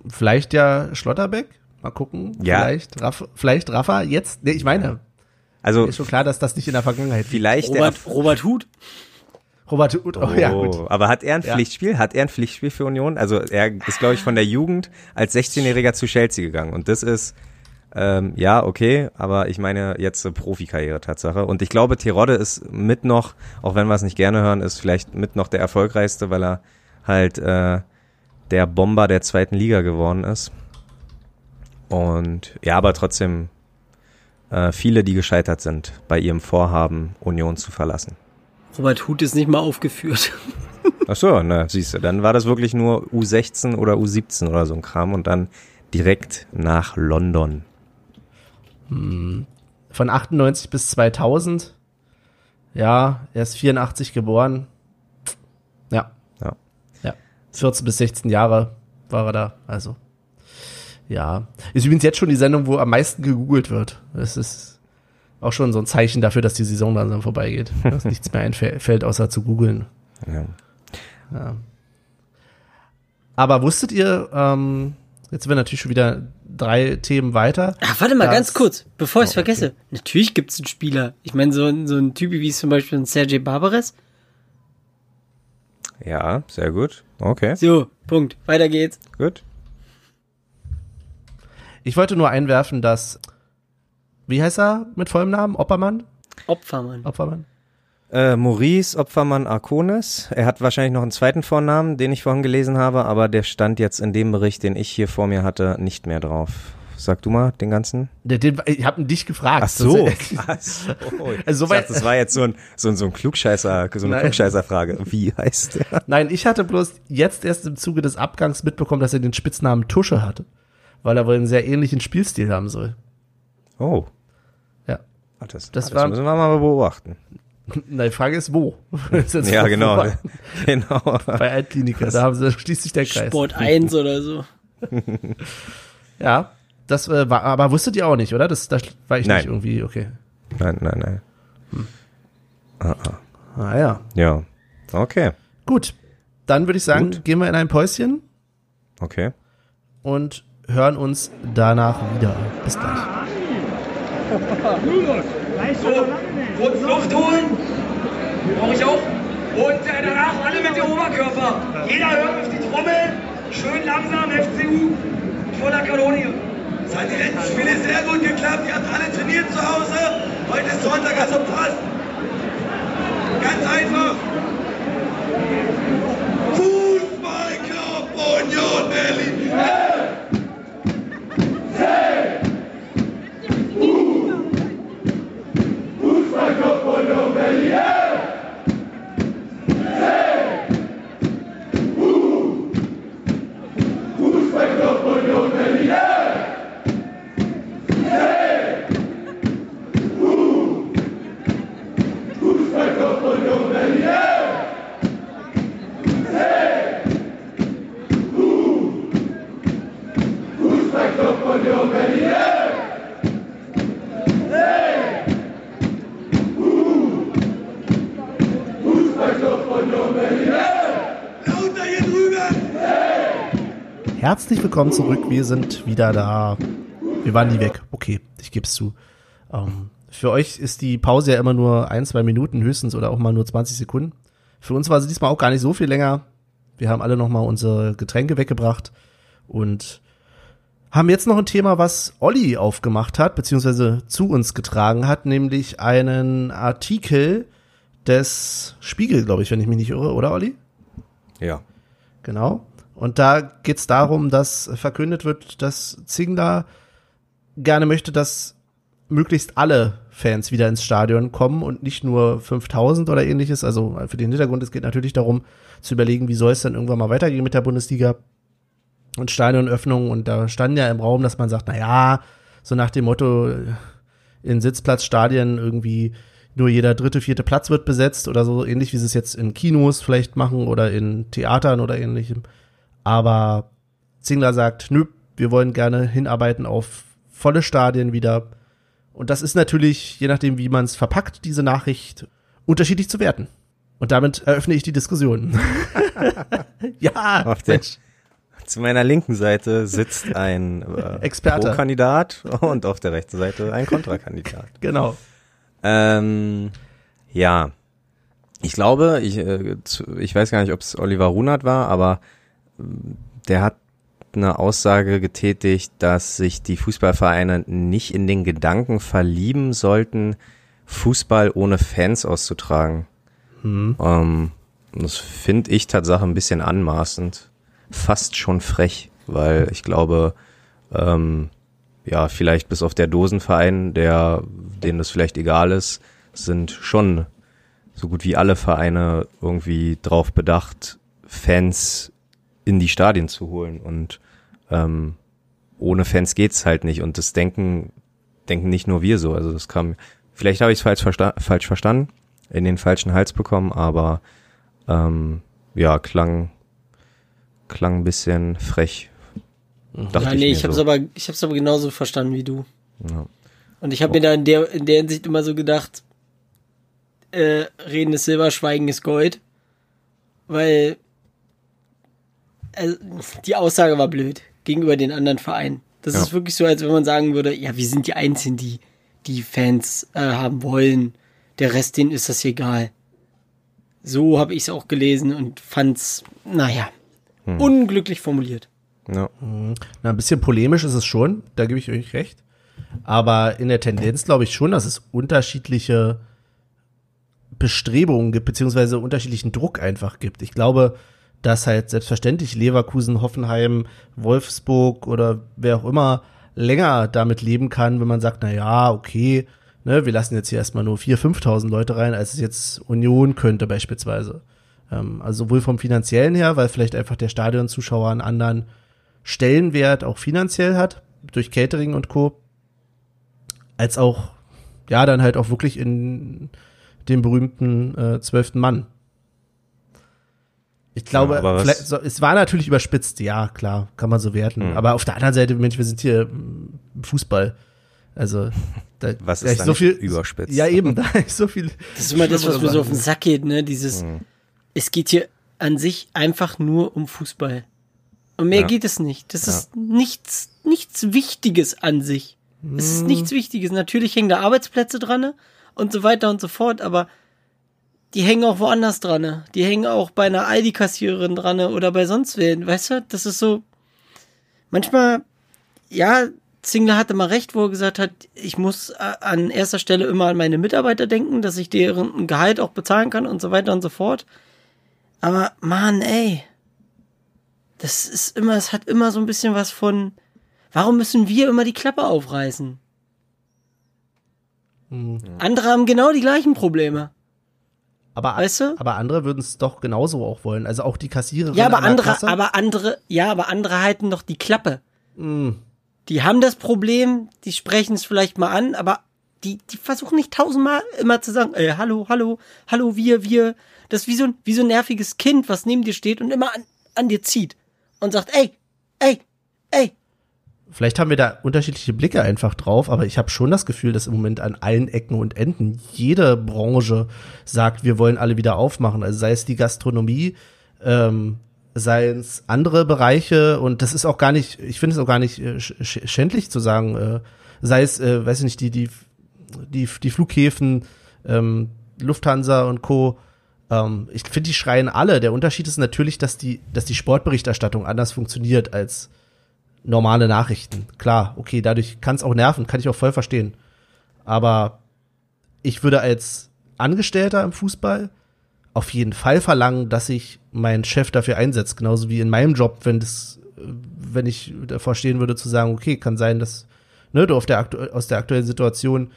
[0.10, 1.48] Vielleicht ja Schlotterbeck.
[1.82, 2.38] Mal gucken.
[2.42, 2.62] Ja.
[2.62, 4.02] Vielleicht, Raff, vielleicht Rafa.
[4.02, 5.00] Jetzt, nee, ich meine,
[5.62, 7.26] also ist schon klar, dass das nicht in der Vergangenheit.
[7.26, 8.68] Vielleicht Robert, Robert Huth.
[9.72, 10.92] Robert Huth, oh, oh, ja gut.
[10.92, 11.54] Aber hat er ein ja.
[11.54, 11.98] Pflichtspiel?
[11.98, 13.18] Hat er ein Pflichtspiel für Union?
[13.18, 16.72] Also er ist, glaube ich, von der Jugend als 16-Jähriger zu Chelsea gegangen.
[16.72, 17.36] Und das ist,
[17.96, 21.48] ähm, ja, okay, aber ich meine jetzt äh, Profikarriere Tatsache.
[21.48, 24.80] Und ich glaube, Terodde ist mit noch, auch wenn wir es nicht gerne hören, ist
[24.80, 26.62] vielleicht mit noch der erfolgreichste, weil er
[27.08, 27.80] halt äh,
[28.52, 30.52] der Bomber der zweiten Liga geworden ist.
[31.90, 33.50] Und ja, aber trotzdem
[34.50, 38.16] äh, viele, die gescheitert sind bei ihrem Vorhaben, Union zu verlassen.
[38.78, 40.34] Robert Huth ist nicht mal aufgeführt.
[41.08, 44.74] Ach so, na, siehst du, dann war das wirklich nur U16 oder U17 oder so
[44.74, 45.48] ein Kram und dann
[45.94, 47.64] direkt nach London.
[48.90, 49.46] Hm.
[49.90, 51.74] Von 98 bis 2000.
[52.74, 54.68] Ja, er ist 84 geboren.
[57.56, 57.64] Ja.
[57.64, 57.68] Ja.
[57.68, 57.72] Ja.
[57.72, 58.76] 14 bis 16 Jahre
[59.10, 59.96] war er da, also.
[61.08, 61.48] Ja.
[61.74, 64.02] Ist übrigens jetzt schon die Sendung, wo am meisten gegoogelt wird.
[64.14, 64.80] Das ist
[65.42, 67.72] auch schon so ein Zeichen dafür, dass die Saison langsam vorbeigeht.
[67.84, 69.86] Dass nichts mehr einfällt, außer zu googeln.
[70.26, 70.46] Ja.
[71.32, 71.56] ja.
[73.36, 74.96] Aber wusstet ihr, ähm,
[75.30, 76.24] jetzt sind wir natürlich schon wieder
[76.58, 77.76] drei Themen weiter.
[77.82, 79.54] Ach, warte mal, ganz kurz, bevor ich es oh, okay.
[79.54, 79.76] vergesse.
[79.92, 81.14] Natürlich gibt es einen Spieler.
[81.22, 83.94] Ich meine, so, so ein Typ wie zum Beispiel ein Sergei Barbares.
[86.04, 87.05] Ja, sehr gut.
[87.20, 87.56] Okay.
[87.56, 88.38] So, Punkt.
[88.46, 89.00] Weiter geht's.
[89.18, 89.44] Gut.
[91.84, 93.20] Ich wollte nur einwerfen, dass,
[94.28, 95.56] wie heißt er mit vollem Namen?
[95.56, 96.04] Oppermann?
[96.48, 97.06] Opfermann.
[97.06, 97.46] Opfermann.
[98.12, 100.30] Äh, Maurice Opfermann Arcones.
[100.32, 103.80] Er hat wahrscheinlich noch einen zweiten Vornamen, den ich vorhin gelesen habe, aber der stand
[103.80, 106.52] jetzt in dem Bericht, den ich hier vor mir hatte, nicht mehr drauf.
[107.06, 108.10] Sag du mal den ganzen.
[108.24, 109.62] Den, den, ich habe dich gefragt.
[109.64, 110.10] Ach so.
[110.48, 110.92] Ach so.
[111.46, 114.20] Also, ich dachte, das war jetzt so ein, so ein, so ein Klugscheißer, so eine
[114.22, 114.98] Klugscheißerfrage.
[115.06, 116.04] Wie heißt der?
[116.08, 119.88] Nein, ich hatte bloß jetzt erst im Zuge des Abgangs mitbekommen, dass er den Spitznamen
[119.88, 120.46] Tusche hatte.
[121.04, 122.96] Weil er wohl einen sehr ähnlichen Spielstil haben soll.
[123.78, 124.06] Oh.
[124.88, 125.00] Ja.
[125.40, 127.16] Ach, das, Das das war- müssen wir mal beobachten.
[127.88, 128.76] Na, die Frage ist, wo?
[129.12, 130.06] Ist Ja, genau.
[130.66, 131.20] genau.
[131.28, 133.28] Bei Altkliniker, da haben sie, schließt sich der Kreis.
[133.28, 134.44] Sport 1 oder so.
[136.20, 136.52] Ja,
[136.88, 138.48] das äh, war, aber wusstet ihr auch nicht, oder?
[138.48, 139.38] Das, das war ich Nein.
[139.38, 140.08] nicht irgendwie, okay.
[140.60, 141.22] Nein, nein, nein.
[143.58, 144.44] Ah ja, Ja.
[144.92, 145.32] Okay.
[145.66, 145.94] gut.
[146.46, 147.26] Dann würde ich sagen, Gut.
[147.26, 148.22] gehen wir in ein Päuschen
[149.02, 149.32] Okay.
[150.04, 152.36] und hören uns danach wieder.
[152.64, 153.00] Bis gleich.
[155.82, 155.90] So,
[156.60, 157.46] kurz Luft holen.
[158.60, 159.02] Brauche ich auch.
[159.56, 161.62] Und äh, danach alle mit dem Oberkörper.
[161.88, 163.14] Jeder hört auf die Trommel.
[163.52, 164.92] Schön langsam, FCU.
[165.60, 166.34] Voller Kanone.
[166.96, 168.66] Hat die letzten Spiele sehr gut geklappt.
[168.66, 170.00] Ihr habt alle trainiert zu Hause.
[170.50, 171.76] Heute ist Sonntag, also passt.
[173.42, 174.16] Ganz einfach.
[224.46, 225.28] Herzlich willkommen zurück.
[225.28, 226.56] Wir sind wieder da.
[227.24, 227.82] Wir waren nie weg.
[227.90, 228.94] Okay, ich gebe es zu.
[229.52, 233.18] Ähm, für euch ist die Pause ja immer nur ein, zwei Minuten höchstens oder auch
[233.18, 234.14] mal nur 20 Sekunden.
[234.60, 236.28] Für uns war sie diesmal auch gar nicht so viel länger.
[236.78, 238.92] Wir haben alle nochmal unsere Getränke weggebracht
[239.48, 240.00] und
[240.92, 245.80] haben jetzt noch ein Thema, was Olli aufgemacht hat, beziehungsweise zu uns getragen hat, nämlich
[245.80, 247.48] einen Artikel
[248.06, 250.54] des Spiegel, glaube ich, wenn ich mich nicht irre, oder Olli?
[251.40, 251.62] Ja.
[252.22, 252.64] Genau.
[252.96, 256.66] Und da geht's darum, dass verkündet wird, dass Zingler
[257.58, 258.56] gerne möchte, dass
[259.08, 263.64] möglichst alle Fans wieder ins Stadion kommen und nicht nur 5000 oder ähnliches.
[263.64, 265.44] Also für den Hintergrund, es geht natürlich darum
[265.82, 268.16] zu überlegen, wie soll es dann irgendwann mal weitergehen mit der Bundesliga
[269.18, 270.10] und Stadionöffnung.
[270.10, 272.22] Und da stand ja im Raum, dass man sagt, na ja,
[272.64, 273.52] so nach dem Motto,
[274.42, 276.14] in Sitzplatzstadien irgendwie
[276.56, 279.54] nur jeder dritte, vierte Platz wird besetzt oder so, ähnlich wie sie es jetzt in
[279.54, 282.44] Kinos vielleicht machen oder in Theatern oder ähnlichem.
[283.06, 283.70] Aber
[284.20, 285.06] Zingler sagt, nö,
[285.38, 288.48] wir wollen gerne hinarbeiten auf volle Stadien wieder.
[289.14, 292.28] Und das ist natürlich, je nachdem, wie man es verpackt, diese Nachricht,
[292.66, 293.48] unterschiedlich zu werten.
[294.00, 295.58] Und damit eröffne ich die Diskussion.
[297.00, 297.98] ja, Auf Mensch.
[298.66, 301.70] Zu meiner linken Seite sitzt ein äh, Experte.
[301.70, 304.66] Pro-Kandidat und auf der rechten Seite ein Kontrakandidat.
[304.82, 305.16] genau.
[305.84, 306.72] Ähm,
[307.32, 307.70] ja,
[308.64, 312.20] ich glaube, ich, äh, zu, ich weiß gar nicht, ob es Oliver Runert war, aber
[312.78, 313.78] der hat
[314.36, 320.36] eine Aussage getätigt, dass sich die Fußballvereine nicht in den Gedanken verlieben sollten,
[320.86, 323.08] Fußball ohne Fans auszutragen.
[324.00, 324.52] Ähm,
[324.94, 327.50] das finde ich tatsächlich ein bisschen anmaßend,
[327.90, 330.34] fast schon frech, weil ich glaube,
[330.94, 331.50] ähm,
[332.06, 334.44] ja, vielleicht bis auf der Dosenverein, der,
[334.84, 336.02] denen das vielleicht egal ist,
[336.34, 337.26] sind schon
[337.94, 342.12] so gut wie alle Vereine irgendwie drauf bedacht, Fans
[342.66, 344.20] in die Stadien zu holen und
[344.70, 345.16] ähm,
[345.78, 347.92] ohne Fans geht's halt nicht und das denken
[348.50, 349.96] denken nicht nur wir so, also das kam
[350.34, 352.10] vielleicht habe ich es falsch, versta falsch verstanden,
[352.50, 354.22] in den falschen Hals bekommen, aber
[354.88, 355.42] ähm,
[355.74, 356.52] ja, klang
[357.68, 359.10] klang ein bisschen frech.
[359.94, 360.82] Dachte ja, nee, mir ich, hab's so.
[360.82, 362.66] aber, ich hab's aber genauso verstanden wie du.
[363.10, 363.26] Ja.
[363.80, 366.04] Und ich habe mir da in der, in der Hinsicht immer so gedacht,
[367.32, 369.40] äh, Reden ist Silber, Schweigen ist Gold.
[370.48, 370.98] Weil
[372.76, 372.98] also,
[373.46, 375.82] die Aussage war blöd gegenüber den anderen Vereinen.
[376.02, 376.22] Das Ja.
[376.22, 378.80] ist wirklich so, als wenn man sagen würde, ja, wir sind die Einzigen, die
[379.26, 381.14] die Fans äh, haben wollen.
[381.60, 382.92] Der Rest, denen ist das egal.
[384.04, 386.90] So habe ich es auch gelesen und fand's, naja,
[387.46, 388.70] unglücklich formuliert.
[389.12, 389.30] Ja.
[389.42, 392.44] Na, ein bisschen polemisch ist es schon, da gebe ich euch recht.
[393.04, 396.20] Aber in der Tendenz glaube ich schon, dass es unterschiedliche
[397.58, 400.42] Bestrebungen gibt, beziehungsweise unterschiedlichen Druck einfach gibt.
[400.42, 400.98] Ich glaube,
[401.46, 403.86] dass halt selbstverständlich Leverkusen, Hoffenheim,
[404.16, 406.24] Wolfsburg oder wer auch immer
[406.56, 409.46] länger damit leben kann, wenn man sagt, na ja, okay,
[409.84, 413.36] ne, wir lassen jetzt hier erstmal nur 4.000, 5.000 Leute rein, als es jetzt Union
[413.36, 414.42] könnte beispielsweise.
[414.92, 418.66] Ähm, also sowohl vom finanziellen her, weil vielleicht einfach der Stadionzuschauer einen anderen
[419.22, 422.40] Stellenwert auch finanziell hat, durch Catering und Co.,
[423.78, 424.32] als auch,
[424.90, 426.50] ja, dann halt auch wirklich in
[427.10, 428.88] dem berühmten äh, zwölften Mann.
[430.98, 434.62] Ich glaube, Ja, so, es war natürlich überspitzt, ja, klar, kann man so werten.
[434.62, 434.78] Hm.
[434.78, 437.56] Aber auf der anderen Seite, Mensch, wir sind hier im Fußball.
[438.16, 438.50] Also,
[439.00, 440.54] da, Was ist da so viel überspitzt?
[440.54, 441.70] Ja, eben, da ist so viel.
[441.96, 442.96] Das ist immer das, was mir so auf den.
[442.96, 443.62] Sack geht, ne?
[443.64, 444.06] Dieses,
[444.74, 445.28] es geht hier
[445.60, 447.66] an sich einfach nur um Fußball.
[448.38, 448.68] Und mehr Ja.
[448.68, 449.34] geht es nicht.
[449.34, 452.38] Das ist nichts, nichts Wichtiges an sich.
[452.78, 453.72] Es ist nichts Wichtiges.
[453.72, 455.34] Natürlich hängen da Arbeitsplätze dran ne?
[455.76, 457.08] und so weiter und so fort, aber
[458.16, 459.22] die hängen auch woanders dran.
[459.22, 459.46] ne?
[459.54, 461.70] Die hängen auch bei einer Aldi-Kassiererin dran ne?
[461.70, 462.66] oder bei sonst wen.
[462.66, 463.62] Weißt du, das ist so,
[464.72, 465.24] manchmal,
[465.90, 466.28] ja,
[466.62, 470.28] Zingler hatte mal recht, wo er gesagt hat, ich muss äh, an erster Stelle immer
[470.28, 473.82] an meine Mitarbeiter denken, dass ich deren Gehalt auch bezahlen kann und so weiter und
[473.82, 474.26] so fort.
[475.20, 476.42] Aber Mann, ey,
[477.78, 480.14] das ist immer, es hat immer so ein bisschen was von,
[480.72, 482.80] warum müssen wir immer die Klappe aufreißen?
[485.40, 487.12] Andere haben genau die gleichen Probleme.
[488.16, 488.76] Aber, Weißt du?
[488.80, 490.66] aber andere würden es doch genauso auch wollen.
[490.66, 491.54] Also auch die Kassiererin.
[491.54, 492.28] Ja, aber an der andere, Kasse.
[492.28, 494.82] aber andere, ja, aber andere halten doch die Klappe.
[495.18, 495.52] Mm.
[496.08, 499.02] Die haben das Problem, die sprechen es vielleicht mal an, aber
[499.44, 503.56] die, die versuchen nicht tausendmal immer zu sagen, ey, hallo, hallo, hallo, wir, wir.
[503.90, 506.32] Das ist wie so ein, wie so ein nerviges Kind, was neben dir steht und
[506.32, 506.64] immer an,
[506.96, 507.56] an dir zieht
[508.00, 508.54] und sagt, ey,
[509.00, 509.20] ey,
[509.72, 509.92] ey.
[510.76, 514.08] Vielleicht haben wir da unterschiedliche Blicke einfach drauf, aber ich habe schon das Gefühl, dass
[514.08, 517.08] im Moment an allen Ecken und Enden jede Branche
[517.46, 519.02] sagt, wir wollen alle wieder aufmachen.
[519.02, 520.36] Also sei es die Gastronomie,
[520.84, 521.38] ähm,
[521.76, 525.18] sei es andere Bereiche und das ist auch gar nicht, ich finde es auch gar
[525.20, 527.20] nicht äh, sch sch- schändlich zu sagen, äh,
[527.62, 528.90] sei es, äh, weiß ich nicht, die, die,
[529.70, 530.84] die, die Flughäfen,
[531.26, 531.70] ähm,
[532.02, 533.18] Lufthansa und Co.
[533.72, 535.22] Ähm, ich finde, die schreien alle.
[535.22, 539.10] Der Unterschied ist natürlich, dass die, dass die Sportberichterstattung anders funktioniert als
[539.86, 540.88] normale Nachrichten.
[540.98, 543.54] Klar, okay, dadurch kann es auch nerven, kann ich auch voll verstehen.
[544.24, 544.80] Aber
[545.62, 548.10] ich würde als Angestellter im Fußball
[548.74, 552.80] auf jeden Fall verlangen, dass sich mein Chef dafür einsetzt, genauso wie in meinem Job,
[552.84, 556.68] wenn das, wenn ich davor stehen würde zu sagen, okay, kann sein, dass
[557.14, 559.12] ne, du der aus der aktuellen Situation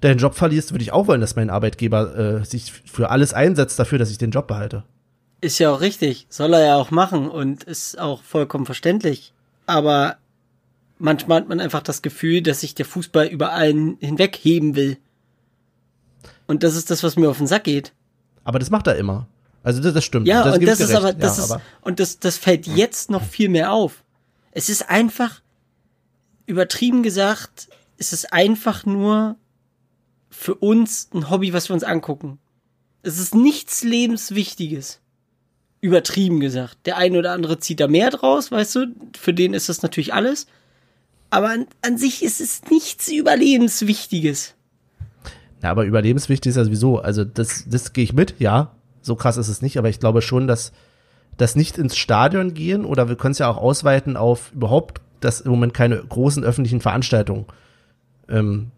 [0.00, 3.78] deinen Job verlierst, würde ich auch wollen, dass mein Arbeitgeber äh, sich für alles einsetzt
[3.78, 4.84] dafür, dass ich den Job behalte.
[5.40, 9.34] Ist ja auch richtig, soll er ja auch machen und ist auch vollkommen verständlich.
[9.66, 10.18] Aber
[10.98, 14.98] manchmal hat man einfach das Gefühl, dass sich der Fußball über allen hinwegheben will.
[16.46, 17.92] Und das ist das, was mir auf den Sack geht.
[18.44, 19.26] Aber das macht er immer.
[19.62, 20.26] Also das, das stimmt.
[20.26, 23.10] Ja, das und das ist aber, das ja, ist, aber und das, das fällt jetzt
[23.10, 24.04] noch viel mehr auf.
[24.52, 25.40] Es ist einfach,
[26.46, 29.36] übertrieben gesagt, es ist einfach nur
[30.30, 32.38] für uns ein Hobby, was wir uns angucken.
[33.02, 35.00] Es ist nichts Lebenswichtiges.
[35.84, 36.78] Übertrieben gesagt.
[36.86, 38.86] Der eine oder andere zieht da mehr draus, weißt du?
[39.18, 40.46] Für den ist das natürlich alles.
[41.28, 44.54] Aber an, an sich ist es nichts Überlebenswichtiges.
[45.62, 47.00] Ja, aber überlebenswichtig ist ja sowieso.
[47.00, 48.70] Also das, das gehe ich mit, ja.
[49.02, 50.72] So krass ist es nicht, aber ich glaube schon, dass
[51.36, 55.42] das nicht ins Stadion gehen oder wir können es ja auch ausweiten auf überhaupt, dass
[55.42, 57.44] im Moment keine großen öffentlichen Veranstaltungen
[58.30, 58.70] ähm,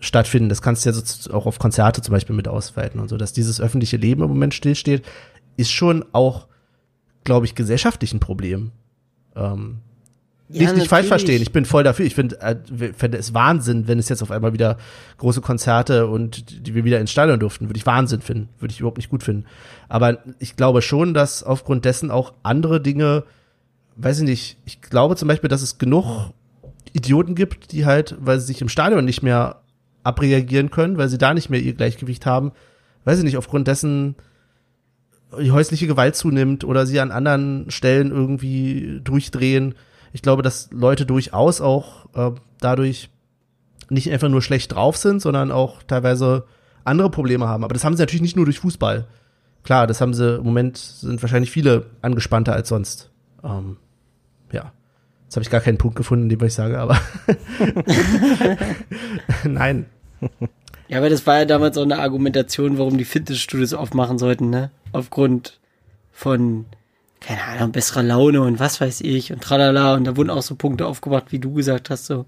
[0.00, 0.48] stattfinden.
[0.48, 3.32] Das kannst du ja so, auch auf Konzerte zum Beispiel mit ausweiten und so, dass
[3.32, 5.04] dieses öffentliche Leben im Moment stillsteht,
[5.56, 6.46] ist schon auch,
[7.24, 8.72] glaube ich, gesellschaftlich ein Problem.
[9.36, 9.78] Ähm,
[10.48, 11.40] Ja, nicht, nicht falsch verstehen.
[11.40, 12.04] Ich bin voll dafür.
[12.04, 12.56] Ich finde äh,
[12.92, 14.76] fände es Wahnsinn, wenn es jetzt auf einmal wieder
[15.18, 17.68] große Konzerte und die wir wieder ins Stadion durften.
[17.68, 18.48] Würde ich Wahnsinn finden.
[18.58, 19.46] Würde ich überhaupt nicht gut finden.
[19.88, 23.24] Aber ich glaube schon, dass aufgrund dessen auch andere Dinge,
[23.96, 26.32] weiß ich nicht, ich glaube zum Beispiel, dass es genug
[26.92, 29.62] Idioten gibt, die halt, weil sie sich im Stadion nicht mehr
[30.04, 32.52] abreagieren können, weil sie da nicht mehr ihr Gleichgewicht haben,
[33.04, 34.16] weiß ich nicht, aufgrund dessen
[35.40, 39.74] die häusliche Gewalt zunimmt oder sie an anderen Stellen irgendwie durchdrehen.
[40.12, 43.10] Ich glaube, dass Leute durchaus auch äh, dadurch
[43.88, 46.44] nicht einfach nur schlecht drauf sind, sondern auch teilweise
[46.84, 47.64] andere Probleme haben.
[47.64, 49.06] Aber das haben sie natürlich nicht nur durch Fußball.
[49.62, 53.10] Klar, das haben sie im Moment, sind wahrscheinlich viele angespannter als sonst.
[53.44, 53.76] Ähm,
[54.50, 54.72] ja.
[55.24, 56.98] Jetzt habe ich gar keinen Punkt gefunden, in dem ich sage, aber
[59.44, 59.86] nein.
[60.92, 64.70] Ja, aber das war ja damals auch eine Argumentation, warum die Fitnessstudios aufmachen sollten, ne?
[64.92, 65.58] Aufgrund
[66.12, 66.66] von,
[67.18, 69.94] keine Ahnung, besserer Laune und was weiß ich und tralala.
[69.94, 72.26] Und da wurden auch so Punkte aufgebracht, wie du gesagt hast, so.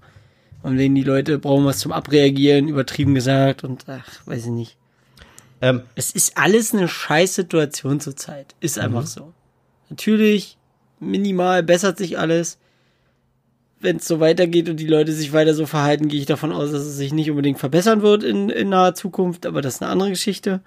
[0.63, 4.77] Und wenn die Leute brauchen was zum Abreagieren, übertrieben gesagt und ach, weiß ich nicht.
[5.61, 8.55] Ähm, Es ist alles eine scheiß Situation zurzeit.
[8.61, 9.31] Ist einfach so.
[9.91, 10.57] Natürlich,
[10.99, 12.57] minimal bessert sich alles.
[13.85, 16.71] Wenn es so weitergeht und die Leute sich weiter so verhalten, gehe ich davon aus,
[16.71, 19.91] dass es sich nicht unbedingt verbessern wird in, in naher Zukunft, aber das ist eine
[19.91, 20.61] andere Geschichte.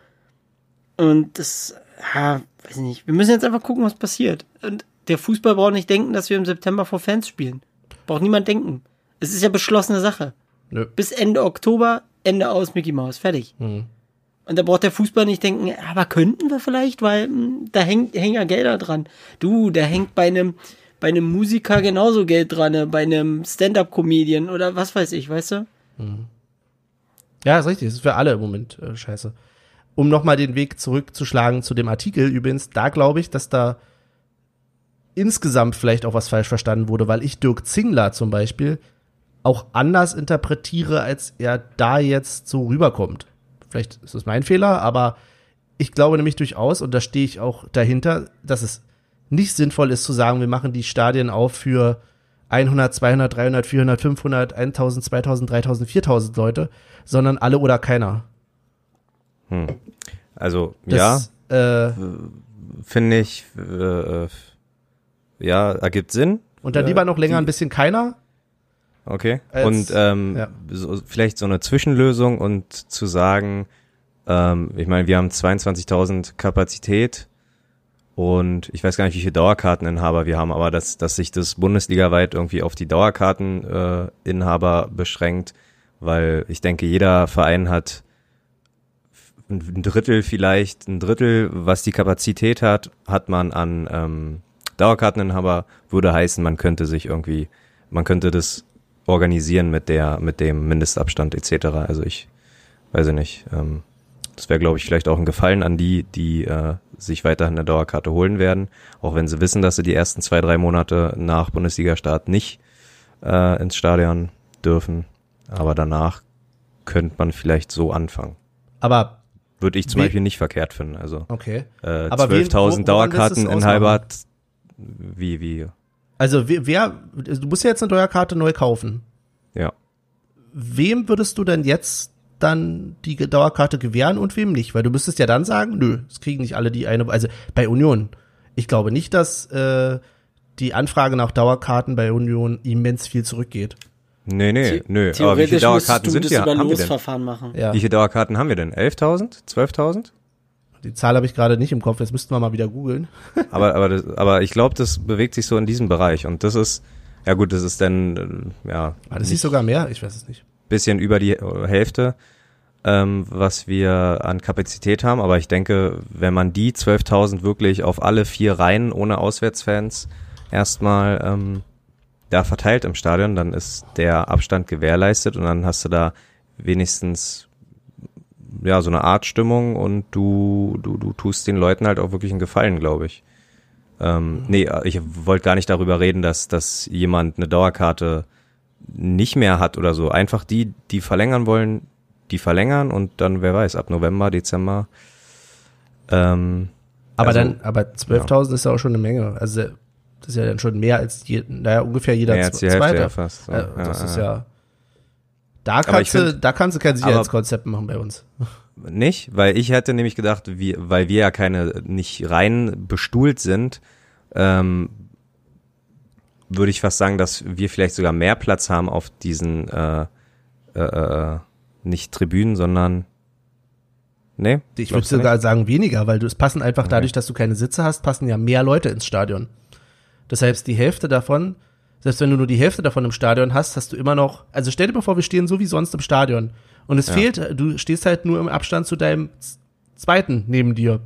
[0.97, 1.75] Und das,
[2.14, 3.07] ja, weiß ich nicht.
[3.07, 4.47] Wir müssen jetzt einfach gucken, was passiert.
[4.62, 7.62] Und der Fußball braucht nicht denken, dass wir im September vor Fans spielen.
[8.07, 8.83] Braucht niemand denken.
[9.21, 10.33] Es ist ja beschlossene Sache.
[10.71, 10.87] Nö.
[10.97, 13.19] Bis Ende Oktober, Ende aus Mickey Mouse.
[13.19, 13.55] Fertig.
[13.59, 13.87] Mhm.
[14.49, 18.14] Und da braucht der Fußball nicht denken, aber könnten wir vielleicht, weil mh, da hängt,
[18.14, 19.07] hängen ja Gelder dran.
[19.41, 20.55] Du, da hängt bei einem,
[21.01, 22.86] bei einem Musiker genauso Geld dran, ne?
[22.86, 25.66] bei einem Stand-up-Comedian oder was weiß ich, weißt du?
[27.44, 27.88] Ja, ist richtig.
[27.88, 29.32] Das ist für alle im Moment äh, scheiße.
[29.94, 33.78] Um nochmal den Weg zurückzuschlagen zu dem Artikel übrigens, da glaube ich, dass da
[35.14, 38.78] insgesamt vielleicht auch was falsch verstanden wurde, weil ich Dirk Zingler zum Beispiel
[39.42, 43.26] auch anders interpretiere, als er da jetzt so rüberkommt.
[43.68, 45.16] Vielleicht ist es mein Fehler, aber
[45.76, 48.82] ich glaube nämlich durchaus, und da stehe ich auch dahinter, dass es
[49.31, 52.01] nicht sinnvoll ist zu sagen, wir machen die Stadien auf für
[52.51, 56.70] 100, 200, 300, 400, 500, 1000, 2000, 3000, 4000 Leute,
[57.05, 58.24] sondern alle oder keiner.
[60.35, 61.93] Also, ja, Das, Äh,
[62.83, 64.29] finde ich, äh, äh,
[65.39, 66.41] ja, ergibt Sinn.
[66.62, 68.16] und dann Äh, lieber noch länger die- ein bisschen keiner.
[69.07, 69.41] Okay.
[69.51, 70.49] Als- und ähm, ja.
[70.70, 73.66] so, vielleicht so eine Zwischenlösung und zu sagen,
[74.26, 77.28] ähm, ich meine, wir haben 22.000 Kapazität
[78.19, 81.55] und ich weiß gar nicht, wie viele Dauerkarteninhaber wir haben, aber dass, dass sich das
[81.55, 85.55] bundesligaweit irgendwie auf die Dauerkarteninhaber Inhaber beschränkt,
[86.01, 88.03] weil ich denke, jeder Verein hat
[89.49, 94.41] ein Drittel vielleicht, ein Drittel, was die Kapazität hat, hat man an ähm,
[94.79, 97.49] Dauerkarteninhaber, würde heißen, man könnte sich irgendwie,
[97.89, 98.64] man könnte das
[99.07, 101.66] organisieren mit der, mit dem Mindestabstand etc.
[101.66, 102.27] Also ich
[102.91, 103.45] weiß ich nicht.
[103.53, 103.85] Ähm,
[104.39, 107.64] das wäre, glaube ich, vielleicht auch ein Gefallen an die, die äh, sich weiterhin eine
[107.64, 108.68] Dauerkarte holen werden,
[109.01, 112.61] auch wenn sie wissen, dass sie die ersten zwei, drei Monate nach Bundesliga-Start nicht
[113.22, 114.28] äh, ins Stadion
[114.64, 115.05] dürfen.
[115.49, 116.22] Aber danach
[116.84, 118.36] könnte man vielleicht so anfangen.
[118.80, 119.22] Aber
[119.61, 120.97] Würde ich zum Beispiel nicht verkehrt finden.
[120.97, 121.64] Also okay.
[121.82, 123.93] äh, Aber wen- 12.000 wo- woran lässt es Dauerkarteninhaber ausmachen?
[123.93, 124.18] hat
[125.16, 125.66] wie, wie,
[126.18, 129.03] Also wer, wer, du musst ja jetzt eine Dauerkarte neu kaufen.
[129.55, 129.72] ja.
[130.53, 134.74] Wem würdest du denn jetzt dann die Dauerkarte gewähren und wem nicht?
[134.74, 137.68] Weil du müsstest ja dann sagen, nö, es kriegen nicht alle die eine, also bei
[137.68, 138.09] Union.
[138.55, 139.99] Ich glaube nicht, dass äh,
[140.59, 143.76] die Anfrage nach Dauerkarten bei Union immens viel zurückgeht.
[144.26, 145.12] Nee, nee, The- nö.
[145.20, 146.43] Aber wie viele Dauerkarten sind das wir?
[146.43, 147.24] Haben wir denn?
[147.24, 147.53] Machen.
[147.57, 148.74] Ja, Wie viele Dauerkarten haben wir denn?
[148.74, 149.45] 11.000?
[149.49, 150.12] 12.000?
[150.84, 153.09] die Zahl habe ich gerade nicht im Kopf, jetzt müssten wir mal wieder googeln.
[153.51, 156.26] aber, aber, das, aber ich glaube, das bewegt sich so in diesem Bereich.
[156.26, 156.84] Und das ist,
[157.26, 159.89] ja gut, das ist dann, äh, ja, War das nicht sogar mehr?
[159.91, 160.45] Ich weiß es nicht.
[160.69, 162.14] Bisschen über die Hälfte,
[162.85, 165.21] ähm, was wir an Kapazität haben.
[165.21, 170.09] Aber ich denke, wenn man die 12.000 wirklich auf alle vier Reihen ohne Auswärtsfans
[170.51, 171.62] erstmal ähm,
[172.31, 176.12] da verteilt im Stadion, dann ist der Abstand gewährleistet und dann hast du da
[176.59, 177.49] wenigstens
[178.62, 182.33] ja so eine Art Stimmung und du du du tust den Leuten halt auch wirklich
[182.33, 183.23] einen Gefallen, glaube ich.
[184.01, 188.25] Ähm, nee, ich wollte gar nicht darüber reden, dass dass jemand eine Dauerkarte
[188.87, 190.11] nicht mehr hat oder so.
[190.11, 191.83] Einfach die, die verlängern wollen,
[192.31, 194.89] die verlängern und dann, wer weiß, ab November, Dezember.
[196.11, 196.68] Ähm,
[197.16, 199.37] Aber Also, dann, aber 12.000 ist ja auch schon eine Menge.
[199.41, 199.62] Also
[200.20, 202.70] das ist ja dann schon mehr als je, naja, ungefähr jeder mehr als die Zwe-
[202.70, 203.01] Hälfte Zweite.
[203.03, 203.45] ja fast.
[203.47, 203.53] So.
[203.53, 204.22] Äh, das Ja, ist ja.
[204.22, 204.47] ja.
[205.64, 208.24] Da kannst, du, find- da kannst du kein Sicherheitskonzept machen bei uns.
[208.76, 213.81] Nicht, weil ich hätte nämlich gedacht, wie, weil wir ja keine, nicht rein bestuhlt sind,
[214.35, 214.89] ähm,
[216.49, 220.07] würde ich fast sagen, dass wir vielleicht sogar mehr Platz haben auf diesen, äh,
[220.74, 221.38] äh, äh,
[221.84, 223.05] nicht Tribünen, sondern,
[224.36, 224.61] nee?
[224.76, 227.84] Ich würde sogar sagen weniger, weil du es passen einfach dadurch, dass du keine Sitze
[227.84, 229.49] hast, passen ja mehr Leute ins Stadion.
[230.28, 231.57] Das heißt, die Hälfte davon,
[232.01, 234.70] selbst wenn du nur die Hälfte davon im Stadion hast, hast du immer noch, also
[234.70, 236.51] stell dir mal vor, wir stehen so wie sonst im Stadion.
[236.86, 237.14] Und es Ja.
[237.14, 239.30] fehlt, du stehst halt nur im Abstand zu deinem
[239.96, 241.01] zweiten neben dir.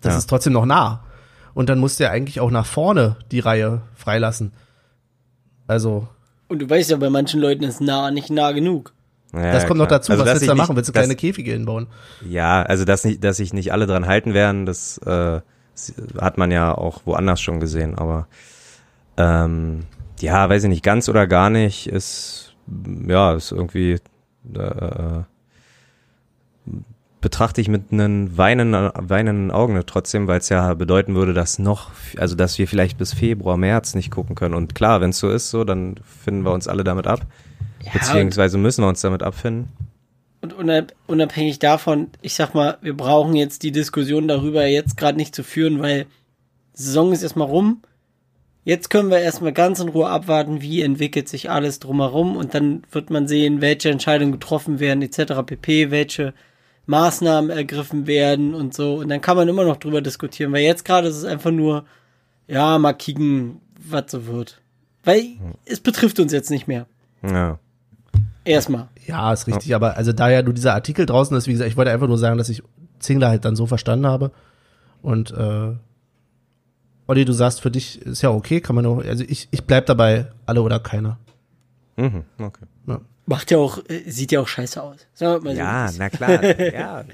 [0.00, 0.18] Das Ja.
[0.18, 1.04] ist trotzdem noch nah.
[1.54, 4.52] Und dann musst du ja eigentlich auch nach vorne die Reihe freilassen.
[5.66, 6.08] Also,
[6.48, 8.92] Und du weißt ja, bei manchen Leuten ist nah nicht nah genug.
[9.32, 10.00] Ja, das kommt noch klar.
[10.00, 10.12] dazu.
[10.12, 10.76] Also, Was dass willst du da machen?
[10.76, 11.86] Willst du kleine Käfige hinbauen?
[12.28, 15.40] Ja, also dass nicht, dass sich nicht alle dran halten werden, das äh,
[16.20, 18.26] hat man ja auch woanders schon gesehen, aber
[19.16, 19.84] ähm,
[20.20, 22.54] ja, weiß ich nicht, ganz oder gar nicht, ist
[23.08, 23.98] ja, ist irgendwie
[24.54, 25.22] äh,
[27.22, 31.90] betrachte ich mit einem weinenden, weinenden Augen trotzdem, weil es ja bedeuten würde, dass noch,
[32.18, 34.54] also dass wir vielleicht bis Februar, März nicht gucken können.
[34.54, 37.20] Und klar, wenn es so ist, so, dann finden wir uns alle damit ab.
[37.82, 39.68] Ja, Beziehungsweise müssen wir uns damit abfinden.
[40.42, 45.16] Und unab- unabhängig davon, ich sag mal, wir brauchen jetzt die Diskussion darüber jetzt gerade
[45.16, 46.06] nicht zu führen, weil
[46.74, 47.82] Saison ist erstmal rum.
[48.64, 52.82] Jetzt können wir erstmal ganz in Ruhe abwarten, wie entwickelt sich alles drumherum und dann
[52.90, 55.34] wird man sehen, welche Entscheidungen getroffen werden, etc.
[55.46, 56.34] pp, welche
[56.86, 58.96] Maßnahmen ergriffen werden und so.
[58.96, 61.84] Und dann kann man immer noch drüber diskutieren, weil jetzt gerade ist es einfach nur,
[62.48, 64.60] ja, mal kicken, was so wird.
[65.04, 66.86] Weil es betrifft uns jetzt nicht mehr.
[67.22, 67.58] Ja.
[68.44, 68.88] Erstmal.
[69.06, 71.76] Ja, ist richtig, aber also da ja nur dieser Artikel draußen ist, wie gesagt, ich
[71.76, 72.62] wollte einfach nur sagen, dass ich
[72.98, 74.32] Zingler halt dann so verstanden habe.
[75.00, 75.74] Und äh,
[77.06, 79.86] Olli, du sagst, für dich ist ja okay, kann man nur, also ich, ich bleib
[79.86, 81.18] dabei, alle oder keiner.
[81.96, 82.64] Mhm, okay.
[83.24, 84.96] Macht ja auch, äh, sieht ja auch scheiße aus.
[85.14, 85.98] So, Ja, es ist.
[85.98, 86.42] na klar.
[86.58, 87.04] ja.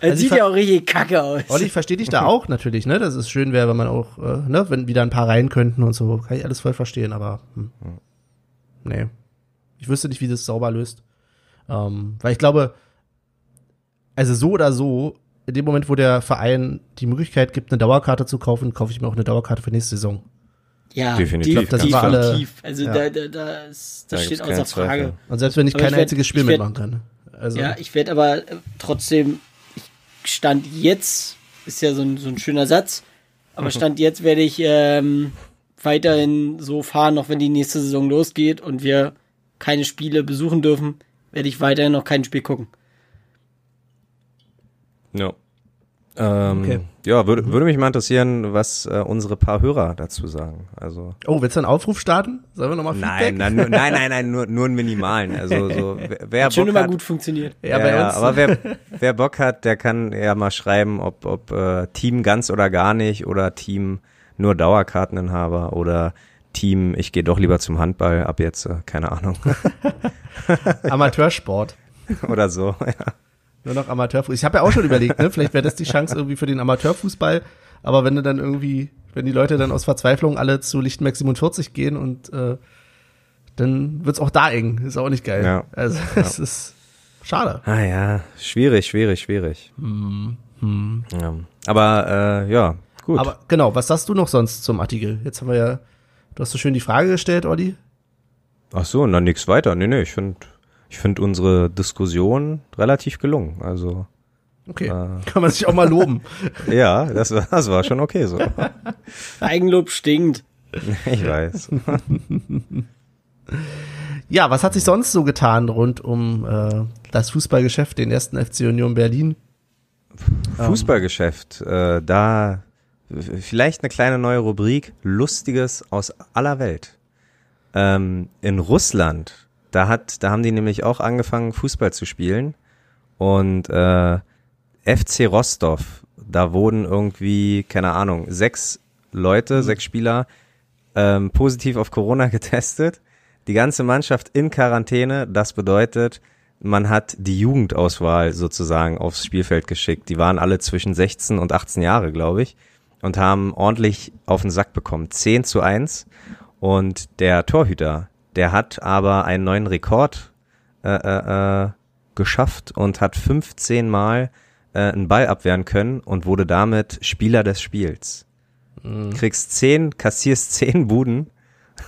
[0.00, 1.42] Es Also ich sieht ja auch richtig kacke aus.
[1.48, 2.98] Olli, ich verstehe dich da auch natürlich, ne?
[2.98, 5.82] Das ist schön wäre, wenn man auch, äh, ne, wenn wieder ein paar rein könnten
[5.82, 7.70] und so, kann ich alles voll verstehen, aber hm.
[8.84, 9.06] nee.
[9.76, 11.02] Ich wüsste nicht, wie das sauber löst.
[11.68, 12.74] Ähm, weil ich glaube,
[14.16, 15.16] also so oder so,
[15.46, 19.00] in dem Moment, wo der Verein die Möglichkeit gibt, eine Dauerkarte zu kaufen, kaufe ich
[19.00, 20.22] mir auch eine Dauerkarte für nächste Saison.
[20.94, 21.54] Ja, Definitiv.
[21.54, 21.68] definitiv.
[21.80, 22.54] Das war alle- definitiv.
[22.62, 22.92] Also ja.
[22.92, 24.66] da, da, da ist, das Da steht außer Frage.
[25.02, 25.12] Zweifel.
[25.28, 27.00] Und selbst wenn ich Aber kein ich werd- einziges Spiel werd- mitmachen kann.
[27.40, 29.38] Also, Ja, ich werde aber äh, trotzdem,
[30.24, 31.36] ich stand jetzt,
[31.66, 33.02] ist ja so ein, so ein schöner Satz,
[33.54, 35.32] aber stand jetzt werde ich ähm,
[35.82, 39.12] weiterhin so fahren, auch wenn die nächste Saison losgeht und wir
[39.60, 40.96] keine Spiele besuchen dürfen,
[41.32, 42.68] werde ich weiterhin noch kein Spiel gucken.
[45.12, 45.32] Ja.
[46.18, 46.80] Ähm, Okay.
[47.06, 50.68] Ja, würde, würde mich mal interessieren, was äh, unsere paar Hörer dazu sagen.
[50.76, 52.44] Also oh, willst du einen Aufruf starten?
[52.52, 53.36] Sollen wir nochmal nein, Feedback?
[53.38, 55.34] nein, nur, nein, nein, nein, nur, nur einen minimalen.
[55.34, 57.56] Also so, wer, wer Hat schon Bock immer hat, gut funktioniert.
[57.62, 58.14] Ja, bei uns.
[58.14, 58.58] aber wer,
[58.98, 62.92] wer Bock hat, der kann ja mal schreiben, ob, ob äh, Team ganz oder gar
[62.92, 64.00] nicht oder Team
[64.36, 66.12] nur Dauerkarteninhaber oder
[66.52, 69.38] Team, ich gehe doch lieber zum Handball ab jetzt, äh, keine Ahnung.
[70.90, 71.76] Amateursport.
[72.28, 72.74] oder so.
[72.80, 73.14] Ja.
[73.64, 74.34] Nur noch Amateurfußball.
[74.34, 75.30] Ich habe ja auch schon überlegt, ne?
[75.30, 77.42] Vielleicht wäre das die Chance irgendwie für den Amateurfußball.
[77.82, 81.72] Aber wenn du dann irgendwie, wenn die Leute dann aus Verzweiflung alle zu Lichtenberg 47
[81.72, 82.56] gehen und äh,
[83.56, 84.78] dann wird's auch da eng.
[84.78, 85.44] Ist auch nicht geil.
[85.44, 85.64] Ja.
[85.72, 86.74] Also es ist
[87.22, 87.60] schade.
[87.64, 89.72] Ah ja, schwierig, schwierig, schwierig.
[91.20, 91.34] Ja.
[91.66, 93.18] Aber äh, ja, gut.
[93.18, 95.20] Aber genau, was sagst du noch sonst zum Artikel?
[95.24, 95.78] Jetzt haben wir ja,
[96.34, 97.76] du hast so schön die Frage gestellt, Olli.
[98.72, 99.74] Ach so, und dann nichts weiter.
[99.74, 100.36] Nee, nee, ich finde
[100.90, 103.60] ich find unsere Diskussion relativ gelungen.
[103.60, 104.06] Also,
[104.68, 105.20] Okay, Äh.
[105.26, 106.20] kann man sich auch mal loben.
[106.70, 108.38] ja, das war, das war schon okay so.
[109.40, 110.44] Eigenlob stinkt.
[111.06, 111.70] Ich weiß.
[114.28, 118.60] Ja, was hat sich sonst so getan rund um äh, das Fußballgeschäft, den ersten FC
[118.60, 119.36] Union Berlin?
[120.58, 122.62] Fußballgeschäft, äh, da
[123.08, 126.98] vielleicht eine kleine neue Rubrik, Lustiges aus aller Welt.
[127.72, 132.54] Ähm, in Russland, da hat, da haben die nämlich auch angefangen, Fußball zu spielen.
[133.18, 134.18] Und äh,
[134.84, 138.80] FC Rostov, da wurden irgendwie, keine Ahnung, sechs
[139.12, 140.26] Leute, sechs Spieler
[140.94, 143.00] ähm, positiv auf Corona getestet.
[143.46, 145.26] Die ganze Mannschaft in Quarantäne.
[145.26, 146.20] Das bedeutet,
[146.60, 150.08] man hat die Jugendauswahl sozusagen aufs Spielfeld geschickt.
[150.08, 152.56] Die waren alle zwischen 16 und 18 Jahre, glaube ich,
[153.00, 155.10] und haben ordentlich auf den Sack bekommen.
[155.10, 156.06] 10 zu 1.
[156.60, 160.32] Und der Torhüter, der hat aber einen neuen Rekord
[160.84, 161.70] äh, äh, äh,
[162.14, 164.30] geschafft und hat 15 Mal
[164.74, 168.26] äh, einen Ball abwehren können und wurde damit Spieler des Spiels.
[169.16, 171.30] Kriegst 10, kassierst 10 Buden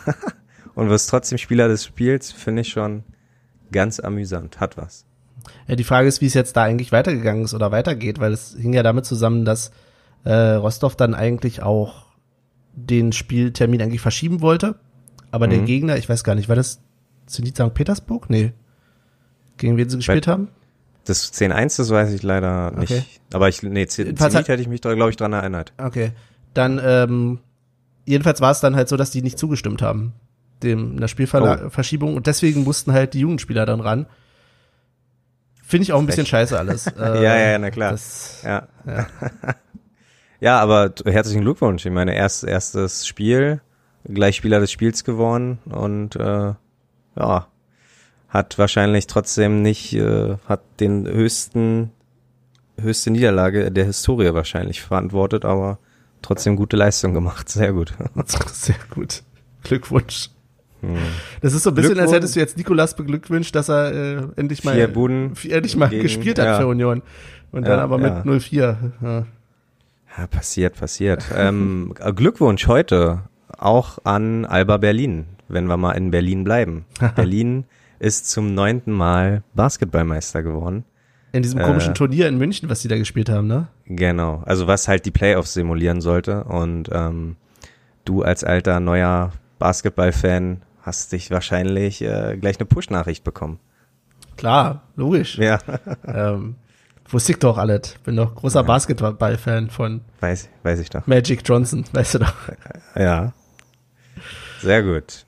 [0.74, 3.04] und wirst trotzdem Spieler des Spiels, finde ich schon
[3.72, 4.60] ganz amüsant.
[4.60, 5.04] Hat was.
[5.66, 8.56] Ja, die Frage ist, wie es jetzt da eigentlich weitergegangen ist oder weitergeht, weil es
[8.58, 9.70] hing ja damit zusammen, dass
[10.24, 12.06] äh, Rostov dann eigentlich auch
[12.74, 14.76] den Spieltermin eigentlich verschieben wollte.
[15.30, 15.66] Aber der Mhm.
[15.66, 16.80] Gegner, ich weiß gar nicht, war das
[17.26, 17.72] Zenit St.
[17.74, 18.28] Petersburg?
[18.30, 18.52] Nee.
[19.56, 20.48] Gegen wen sie gespielt haben?
[21.04, 22.90] Das 10-1, das weiß ich leider nicht.
[22.92, 23.04] Okay.
[23.32, 25.72] Aber ich, nee, Zenit hat- hätte ich mich da, glaube ich, dran erinnert.
[25.78, 26.12] Okay.
[26.54, 27.38] Dann, ähm,
[28.04, 30.12] jedenfalls war es dann halt so, dass die nicht zugestimmt haben.
[30.62, 32.16] Dem, einer Spielverschiebung.
[32.16, 34.06] Und deswegen mussten halt die Jugendspieler dann ran.
[35.62, 36.86] Finde ich auch ein bisschen scheiße alles.
[36.98, 37.92] Äh, Ja, ja, na klar.
[37.92, 38.66] Das, Ja.
[40.40, 41.84] Ja, aber t- herzlichen Glückwunsch.
[41.84, 43.60] Ich meine, erst, erstes Spiel,
[44.04, 46.54] gleich Spieler des Spiels gewonnen und äh,
[47.16, 47.46] ja,
[48.28, 51.90] hat wahrscheinlich trotzdem nicht, äh, hat den höchsten,
[52.80, 55.78] höchste Niederlage der Historie wahrscheinlich verantwortet, aber
[56.22, 57.48] trotzdem gute Leistung gemacht.
[57.48, 57.92] Sehr gut.
[58.52, 59.22] Sehr gut.
[59.62, 60.30] Glückwunsch.
[61.42, 64.64] Das ist so ein bisschen, als hättest du jetzt Nikolas beglückwünscht, dass er äh, endlich
[64.64, 66.58] mal endlich mal gegen- gespielt hat ja.
[66.58, 67.02] für Union.
[67.52, 68.22] Und dann Ja, aber mit ja.
[68.22, 68.76] 0-4.
[69.02, 69.26] Ja.
[70.16, 71.24] Ja, passiert, passiert.
[71.36, 73.24] ähm, Glückwunsch heute
[73.58, 76.84] auch an Alba Berlin, wenn wir mal in Berlin bleiben.
[77.16, 77.64] Berlin
[77.98, 80.84] ist zum neunten Mal Basketballmeister geworden.
[81.32, 81.64] In diesem Äh.
[81.64, 83.68] komischen Turnier in München, was die da gespielt haben, ne?
[83.86, 87.36] Genau, also was halt die Playoffs simulieren sollte und ähm,
[88.04, 93.60] du als alter neuer Basketball-Fan hast dich wahrscheinlich äh, gleich eine Push-Nachricht bekommen.
[94.36, 95.38] Klar, logisch.
[95.38, 95.58] Ja,
[96.06, 96.56] Ähm,
[97.08, 97.96] wusste ich doch alles.
[98.04, 101.06] Bin doch großer Basketball-Fan von weiß, weiß ich doch.
[101.06, 102.32] Magic Johnson, weißt du doch.
[102.96, 103.32] Ja.
[104.62, 105.26] Sehr gut.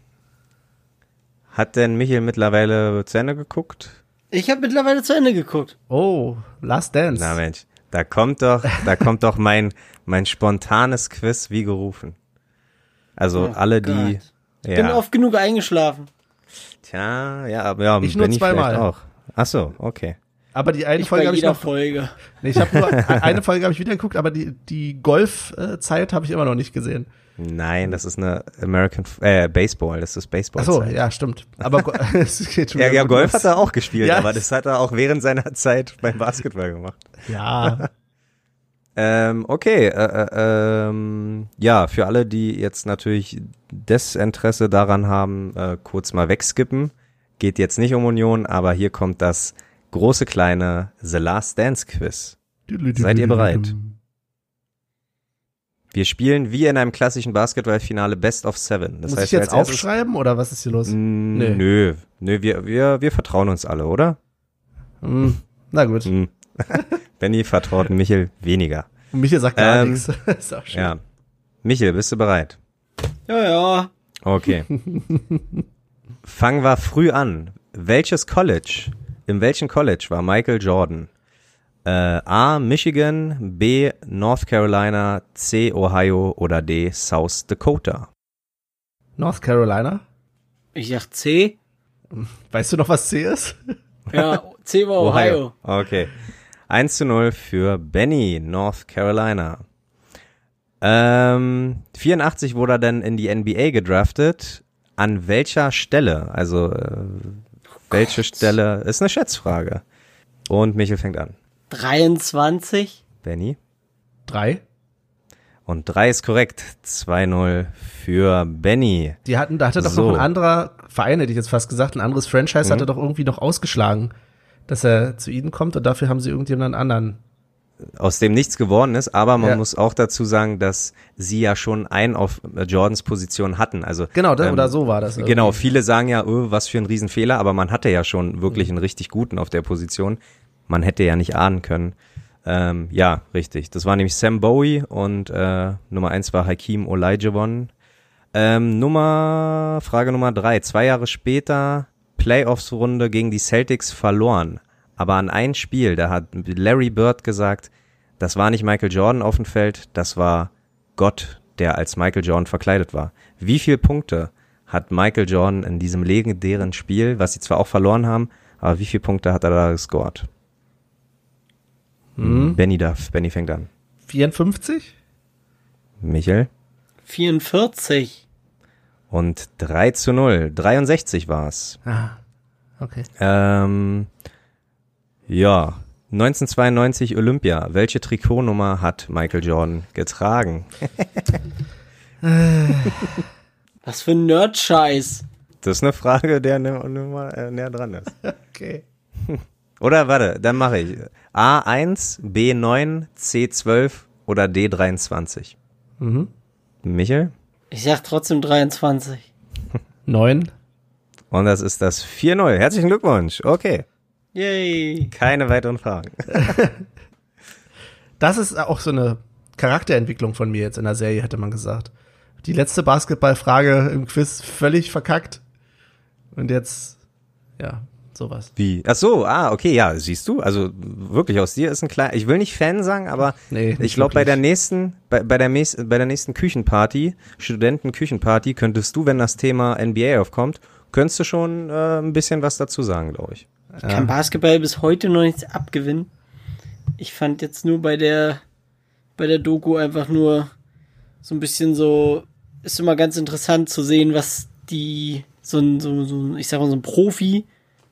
[1.50, 3.90] Hat denn Michael mittlerweile zu Ende geguckt?
[4.30, 5.76] Ich habe mittlerweile zu Ende geguckt.
[5.88, 7.22] Oh, Last Dance.
[7.22, 9.74] Na Mensch, da kommt doch, da kommt doch mein,
[10.06, 12.14] mein spontanes Quiz wie gerufen.
[13.14, 14.32] Also Oh alle, die, Gott.
[14.64, 16.06] Ich bin ja, oft genug eingeschlafen.
[16.82, 18.76] tja, ja, aber ja, Ich nur Benny vielleicht zweimal.
[18.76, 18.98] auch.
[19.34, 20.16] Ach so, okay.
[20.54, 21.56] Aber die eine Ich Folge habe ich noch.
[21.56, 22.08] Folge.
[22.42, 22.88] Nee, ich habe nur
[23.22, 26.72] eine Folge habe ich wieder geguckt, aber die die Golf-Zeit habe ich immer noch nicht
[26.72, 27.06] gesehen.
[27.42, 30.62] Nein, das ist eine American, äh, Baseball, das ist Baseball.
[30.62, 31.46] Ach so, ja, stimmt.
[31.58, 31.82] Aber
[32.14, 33.44] es geht schon Ja, ja, Golf los.
[33.44, 34.18] hat er auch gespielt, Ja.
[34.18, 36.96] aber das hat er auch während seiner Zeit beim Basketball gemacht.
[37.28, 37.88] Ja,
[38.94, 43.40] Ähm, okay, äh, äh, ähm, ja, für alle, die jetzt natürlich
[43.72, 46.90] Desinteresse daran haben, äh, kurz mal wegskippen,
[47.38, 49.54] geht jetzt nicht um Union, aber hier kommt das
[49.92, 52.36] große kleine The Last Dance Quiz.
[52.96, 53.74] Seid ihr bereit?
[55.94, 59.02] Wir spielen wie in einem klassischen Basketballfinale Best of Seven.
[59.02, 60.88] Das Muss heißt, ich jetzt aufschreiben oder was ist hier los?
[60.88, 61.50] Mm, Nee.
[61.54, 64.16] Nö, nö, wir, wir, wir vertrauen uns alle, oder?
[65.02, 65.36] Hm,
[65.70, 66.04] na gut.
[66.04, 66.28] Hm.
[67.18, 68.86] Benny vertraut Michel weniger.
[69.12, 70.08] Und Michael sagt gar Ähm, nichts.
[70.38, 70.80] ist auch schön.
[70.80, 70.98] Ja.
[71.62, 72.58] Michel, bist du bereit?
[73.28, 73.90] Ja, ja.
[74.22, 74.64] Okay.
[76.24, 77.50] Fangen wir früh an.
[77.74, 78.90] Welches College,
[79.26, 81.08] in welchem College war Michael Jordan?
[81.84, 81.90] Äh,
[82.24, 82.58] A.
[82.60, 83.90] Michigan, B.
[84.06, 85.72] North Carolina, C.
[85.72, 86.90] Ohio oder D.
[86.92, 88.08] South Dakota?
[89.16, 90.00] North Carolina.
[90.74, 91.58] Ich sag C.
[92.52, 93.56] Weißt du noch, was C ist?
[94.12, 95.54] Ja, C war Ohio.
[95.62, 96.08] Okay.
[96.68, 99.58] 1 zu 0 für Benny, North Carolina.
[100.80, 104.64] Ähm, 84 wurde er dann in die NBA gedraftet.
[104.96, 106.32] An welcher Stelle?
[106.32, 107.04] Also, äh,
[107.90, 108.82] welche Stelle?
[108.82, 109.82] Ist eine Schätzfrage.
[110.48, 111.34] Und Michel fängt an.
[111.72, 113.04] 23.
[113.22, 113.56] Benny.
[114.26, 114.60] Drei.
[115.64, 116.62] Und 3 ist korrekt.
[116.84, 117.66] 2-0
[118.04, 119.14] für Benny.
[119.26, 120.08] Die hatten, da hatte doch So.
[120.10, 122.72] noch ein anderer Verein, hätte ich jetzt fast gesagt, ein anderes Franchise Mhm.
[122.72, 124.10] hatte doch irgendwie noch ausgeschlagen,
[124.66, 127.18] dass er zu ihnen kommt und dafür haben sie irgendjemanden anderen.
[127.98, 129.56] Aus dem nichts geworden ist, aber man Ja.
[129.56, 133.82] muss auch dazu sagen, dass sie ja schon einen auf Jordans Position hatten.
[133.82, 135.16] Also Genau, das, ähm, oder so war das.
[135.16, 135.58] Genau, irgendwie.
[135.58, 138.78] viele sagen ja, oh, was für ein Riesenfehler, aber man hatte ja schon wirklich einen
[138.78, 140.18] richtig guten auf der Position.
[140.72, 141.92] Man hätte ja nicht ahnen können.
[142.46, 143.68] Ähm, ja, richtig.
[143.68, 147.68] Das war nämlich Sam Bowie und äh, Nummer eins war Hakeem Olajuwon.
[148.32, 150.60] Ähm, Nummer, Frage Nummer drei.
[150.60, 154.60] Zwei Jahre später Playoffs-Runde gegen die Celtics verloren.
[154.96, 157.70] Aber an ein Spiel, da hat Larry Bird gesagt,
[158.18, 160.52] das war nicht Michael Jordan auf dem Feld, das war
[160.96, 163.12] Gott, der als Michael Jordan verkleidet war.
[163.38, 164.30] Wie viele Punkte
[164.66, 168.86] hat Michael Jordan in diesem legendären Spiel, was sie zwar auch verloren haben, aber wie
[168.86, 170.24] viele Punkte hat er da gescored?
[172.22, 172.56] Hm.
[172.56, 173.68] Benny darf, Benny fängt an.
[174.06, 174.94] 54?
[176.00, 176.48] Michel?
[177.04, 178.26] 44.
[179.10, 180.50] Und 3 zu 0.
[180.54, 181.78] 63 war's.
[181.84, 182.10] Ah,
[182.80, 183.02] okay.
[183.20, 184.06] Ähm,
[185.28, 185.78] ja.
[186.12, 187.68] 1992 Olympia.
[187.72, 190.66] Welche Trikotnummer hat Michael Jordan getragen?
[193.84, 195.24] Was für ein Nerd-Scheiß.
[195.62, 198.14] Das ist eine Frage, der nä- äh, näher dran ist.
[198.54, 198.82] Okay.
[199.82, 200.96] Oder warte, dann mache ich
[201.34, 203.90] A1, B9, C12
[204.26, 205.56] oder D23.
[205.98, 206.28] Mhm.
[206.84, 207.32] Michel?
[207.68, 209.18] Ich sag trotzdem 23.
[210.06, 210.52] Neun.
[211.30, 212.58] Und das ist das 4-0.
[212.58, 213.40] Herzlichen Glückwunsch.
[213.44, 213.84] Okay.
[214.34, 215.08] Yay.
[215.10, 216.12] Keine weiteren Fragen.
[218.20, 219.16] Das ist auch so eine
[219.56, 221.90] Charakterentwicklung von mir jetzt in der Serie, hätte man gesagt.
[222.46, 225.40] Die letzte Basketballfrage im Quiz völlig verkackt.
[226.36, 226.98] Und jetzt,
[227.60, 227.82] ja,
[228.22, 228.52] sowas.
[228.56, 228.82] Wie?
[228.86, 230.40] Ach so, ah, okay, ja, siehst du?
[230.40, 233.94] Also wirklich aus dir ist ein kleiner, ich will nicht Fan sagen, aber Nee, ich
[233.94, 239.06] glaube bei der nächsten, bei, bei der nächsten, bei der nächsten Küchenparty, Studentenküchenparty, könntest du,
[239.06, 240.60] wenn das Thema NBA aufkommt,
[240.92, 243.48] könntest du schon äh, ein bisschen was dazu sagen, glaube ich.
[243.76, 246.10] Ich kann Basketball bis heute noch nichts abgewinnen.
[246.98, 248.40] Ich fand jetzt nur bei der,
[249.16, 250.50] bei der Doku einfach nur
[251.22, 252.24] so ein bisschen so,
[252.62, 256.68] ist immer ganz interessant zu sehen, was die, so ein, so, so, ich sag mal,
[256.68, 257.46] so ein Profi,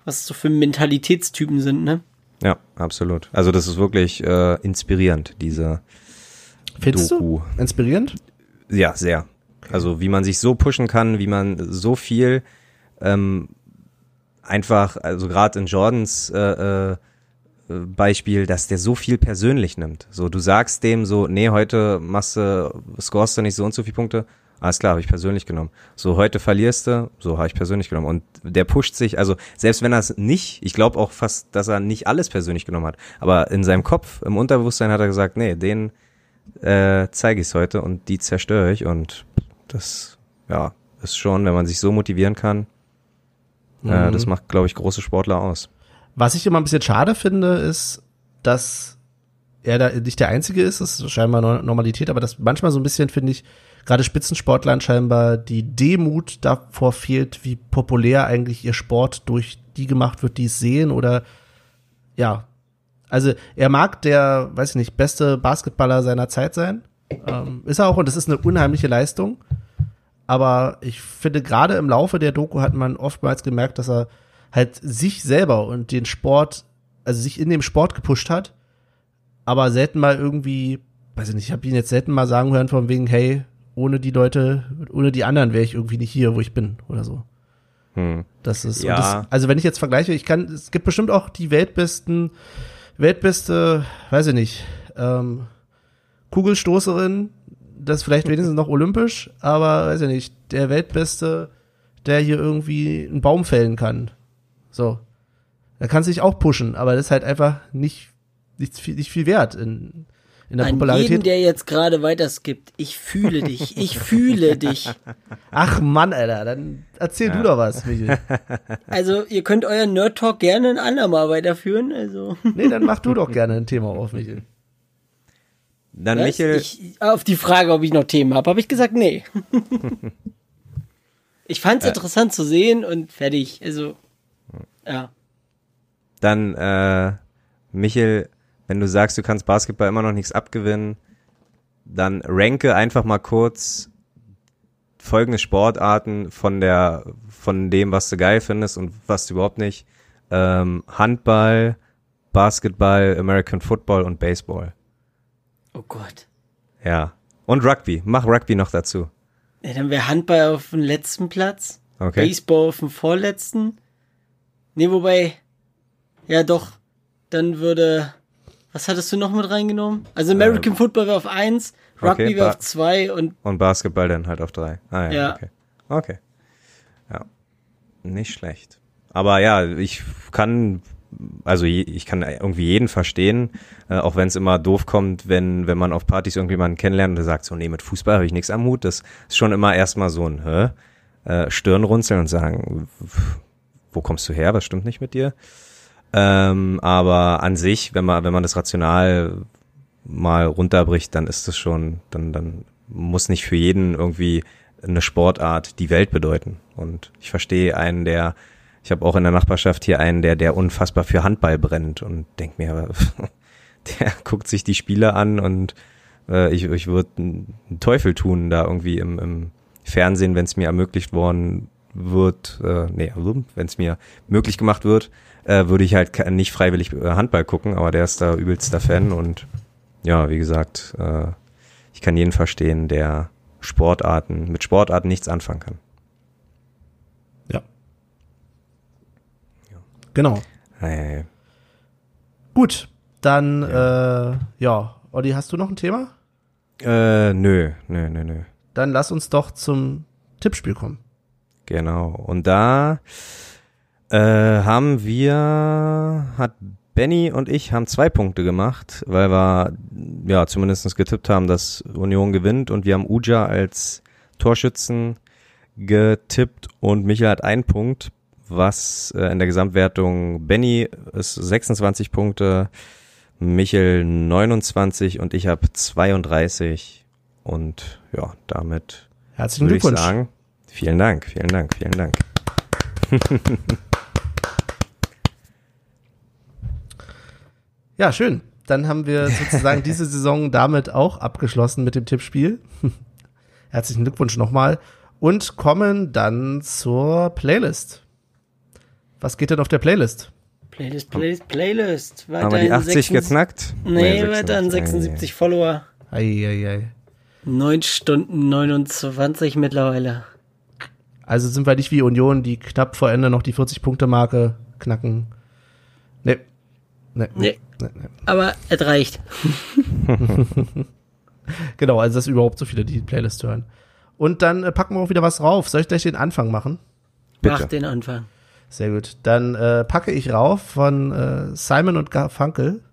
[0.04, 2.00] was so für Mentalitätstypen sind, ne?
[2.42, 3.28] Ja, absolut.
[3.32, 5.82] Also das ist wirklich äh, inspirierend, diese
[6.80, 7.40] Findest Doku.
[7.56, 7.60] du?
[7.60, 8.14] Inspirierend?
[8.70, 9.26] Ja, sehr.
[9.70, 12.42] Also wie man sich so pushen kann, wie man so viel
[13.00, 13.50] ähm,
[14.42, 16.96] einfach, also gerade in Jordans äh, äh,
[17.68, 20.08] Beispiel, dass der so viel persönlich nimmt.
[20.10, 23.82] So, du sagst dem so, nee, heute machst du, scorest du nicht so und so
[23.82, 24.26] viele Punkte.
[24.60, 25.70] Alles klar, habe ich persönlich genommen.
[25.96, 28.06] So, heute verlierst du, so habe ich persönlich genommen.
[28.06, 31.68] Und der pusht sich, also selbst wenn er es nicht, ich glaube auch fast, dass
[31.68, 35.36] er nicht alles persönlich genommen hat, aber in seinem Kopf, im Unterbewusstsein hat er gesagt,
[35.36, 35.92] nee, den
[36.62, 38.84] äh, zeige ich es heute und die zerstöre ich.
[38.84, 39.24] Und
[39.68, 42.66] das, ja, ist schon, wenn man sich so motivieren kann,
[43.84, 44.12] äh, Mhm.
[44.12, 45.70] das macht, glaube ich, große Sportler aus.
[46.16, 48.02] Was ich immer ein bisschen schade finde, ist,
[48.42, 48.98] dass
[49.62, 52.80] er da nicht der Einzige ist, das ist scheinbar Nor- Normalität, aber dass manchmal so
[52.80, 53.44] ein bisschen, finde ich,
[53.84, 60.22] gerade Spitzensportlern scheinbar die Demut davor fehlt, wie populär eigentlich ihr Sport durch die gemacht
[60.22, 61.22] wird, die es sehen oder
[62.16, 62.44] ja.
[63.08, 66.84] Also er mag der, weiß ich nicht, beste Basketballer seiner Zeit sein.
[67.26, 69.38] Ähm, ist er auch und das ist eine unheimliche Leistung.
[70.26, 74.06] Aber ich finde, gerade im Laufe der Doku hat man oftmals gemerkt, dass er
[74.52, 76.64] halt sich selber und den Sport,
[77.04, 78.54] also sich in dem Sport gepusht hat,
[79.44, 80.78] aber selten mal irgendwie,
[81.16, 83.44] weiß ich nicht, ich habe ihn jetzt selten mal sagen hören von wegen, hey,
[83.80, 87.02] ohne die Leute, ohne die anderen wäre ich irgendwie nicht hier, wo ich bin oder
[87.02, 87.22] so.
[87.94, 88.24] Hm.
[88.42, 88.96] Das ist, Ja.
[88.96, 92.30] das, also wenn ich jetzt vergleiche, ich kann, es gibt bestimmt auch die weltbesten,
[92.98, 94.64] weltbeste, weiß ich nicht,
[94.96, 95.46] ähm,
[96.30, 97.30] Kugelstoßerin,
[97.78, 101.50] das vielleicht wenigstens noch olympisch, aber weiß ich nicht, der weltbeste,
[102.06, 104.10] der hier irgendwie einen Baum fällen kann.
[104.70, 104.98] So.
[105.78, 108.10] Da kann sich auch pushen, aber das ist halt einfach nicht,
[108.58, 110.04] nicht, viel, nicht viel wert in,
[110.50, 111.26] in der An jeden, Popularität.
[111.26, 114.90] der jetzt gerade weiterskippt, ich fühle dich, ich fühle dich.
[115.52, 118.18] Ach Mann, Alter, dann erzähl du doch was, Michael.
[118.88, 122.36] Also, ihr könnt euren Nerd Talk gerne ein andermal weiterführen, also.
[122.42, 124.42] Nee, dann mach du doch gerne ein Thema auf, Michael.
[125.92, 126.26] Dann Was?
[126.26, 129.22] Michel, Ich, auf die Frage, ob ich noch Themen habe, habe ich gesagt, nee.
[131.46, 133.60] ich fand es interessant zu sehen und fertig.
[133.64, 133.94] Also,
[134.84, 135.12] ja.
[136.20, 137.12] dann äh,
[137.70, 138.30] Michel,
[138.70, 140.96] wenn du sagst, du kannst Basketball immer noch nichts abgewinnen,
[141.84, 143.90] dann ranke einfach mal kurz
[144.96, 149.88] folgende Sportarten von der von dem, was du geil findest und was du überhaupt nicht.
[150.30, 151.78] Ähm, Handball,
[152.32, 154.72] Basketball, American Football und Baseball.
[155.74, 156.28] Oh Gott.
[156.84, 157.14] Ja.
[157.46, 158.02] Und Rugby.
[158.04, 159.10] Mach Rugby noch dazu.
[159.64, 161.80] Ja, dann wäre Handball auf dem letzten Platz.
[161.98, 162.28] Okay.
[162.28, 163.80] Baseball auf dem vorletzten.
[164.76, 165.34] Nee, wobei,
[166.28, 166.70] ja doch,
[167.30, 168.14] dann würde,
[168.72, 170.06] was hattest du noch mit reingenommen?
[170.14, 174.08] Also American Football wäre auf eins, Rugby okay, wäre ba- auf zwei und Und Basketball
[174.08, 174.78] dann halt auf drei.
[174.90, 175.34] Ah ja, Ja.
[175.34, 175.48] okay.
[175.88, 176.18] Okay.
[177.12, 177.24] Ja.
[178.02, 178.78] Nicht schlecht.
[179.12, 180.82] Aber ja, ich kann,
[181.44, 183.50] also je- ich kann irgendwie jeden verstehen,
[183.88, 187.16] äh, auch wenn es immer doof kommt, wenn, wenn man auf Partys irgendjemanden kennenlernt und
[187.16, 188.84] der sagt so, nee, mit Fußball habe ich nichts am Hut.
[188.84, 190.68] Das ist schon immer erstmal so ein hä?
[191.24, 192.88] Äh, Stirnrunzeln und sagen,
[193.92, 194.54] wo kommst du her?
[194.54, 195.34] Was stimmt nicht mit dir?
[196.12, 199.44] Ähm, aber an sich, wenn man, wenn man das rational
[200.04, 204.42] mal runterbricht, dann ist das schon, dann, dann muss nicht für jeden irgendwie
[204.82, 206.56] eine Sportart die Welt bedeuten.
[206.76, 208.34] Und ich verstehe einen, der,
[208.82, 212.26] ich habe auch in der Nachbarschaft hier einen, der, der unfassbar für Handball brennt und
[212.38, 212.88] denkt mir,
[214.00, 215.74] der guckt sich die Spiele an und
[216.28, 219.50] äh, ich, ich würde einen Teufel tun, da irgendwie im, im
[219.84, 225.10] Fernsehen, wenn es mir ermöglicht worden wird, äh, nee, wenn es mir möglich gemacht wird,
[225.44, 229.12] äh, würde ich halt nicht freiwillig äh, Handball gucken, aber der ist da übelster Fan
[229.12, 229.46] und
[230.02, 231.26] ja, wie gesagt, äh,
[231.92, 233.30] ich kann jeden verstehen, der
[233.60, 235.78] Sportarten, mit Sportarten nichts anfangen kann.
[237.52, 237.62] Ja.
[240.14, 240.40] Genau.
[240.78, 241.24] Hey.
[242.54, 242.88] Gut,
[243.20, 244.32] dann, ja.
[244.32, 246.08] äh, ja, Olli, hast du noch ein Thema?
[246.82, 248.42] Äh, nö, nö, nö, nö.
[248.72, 250.04] Dann lass uns doch zum
[250.40, 250.98] Tippspiel kommen.
[251.70, 252.08] Genau.
[252.08, 252.98] Und da
[254.10, 256.54] äh, haben wir, hat
[256.94, 259.72] Benny und ich haben zwei Punkte gemacht, weil wir
[260.26, 264.02] ja zumindest getippt haben, dass Union gewinnt und wir haben Uja als
[264.38, 265.16] Torschützen
[265.76, 268.10] getippt und Michael hat einen Punkt,
[268.48, 272.68] was äh, in der Gesamtwertung Benny ist 26 Punkte,
[273.38, 277.06] Michael 29 und ich habe 32
[277.44, 280.00] und ja, damit Herzlichen würde ich Glückwunsch.
[280.00, 280.28] sagen,
[280.70, 282.14] vielen Dank, vielen Dank, vielen Dank.
[288.00, 288.40] Ja, schön.
[288.66, 292.58] Dann haben wir sozusagen diese Saison damit auch abgeschlossen mit dem Tippspiel.
[293.68, 294.78] Herzlichen Glückwunsch nochmal.
[295.18, 298.02] Und kommen dann zur Playlist.
[299.20, 300.32] Was geht denn auf der Playlist?
[300.70, 302.26] Playlist, Playlist, Playlist.
[302.32, 303.74] Haben wir die 80 geknackt?
[303.84, 304.30] Nee, 76.
[304.30, 305.84] weiter an 76 Follower.
[306.10, 306.92] Eieiei.
[307.44, 310.24] 9 Stunden 29 mittlerweile.
[311.30, 315.28] Also sind wir nicht wie Union, die knapp vor Ende noch die 40-Punkte-Marke knacken.
[316.24, 316.40] Nee.
[317.14, 317.28] Nee.
[317.36, 317.60] Nee.
[317.80, 318.08] nee, nee.
[318.26, 319.20] Aber es reicht.
[321.76, 323.64] Genau, also dass überhaupt so viele die Playlist hören.
[324.16, 325.68] Und dann äh, packen wir auch wieder was rauf.
[325.68, 326.78] Soll ich gleich den Anfang machen?
[327.42, 327.56] Bitte.
[327.58, 328.26] Mach den Anfang.
[328.68, 329.16] Sehr gut.
[329.24, 332.84] Dann äh, packe ich rauf von äh, Simon und Garfunkel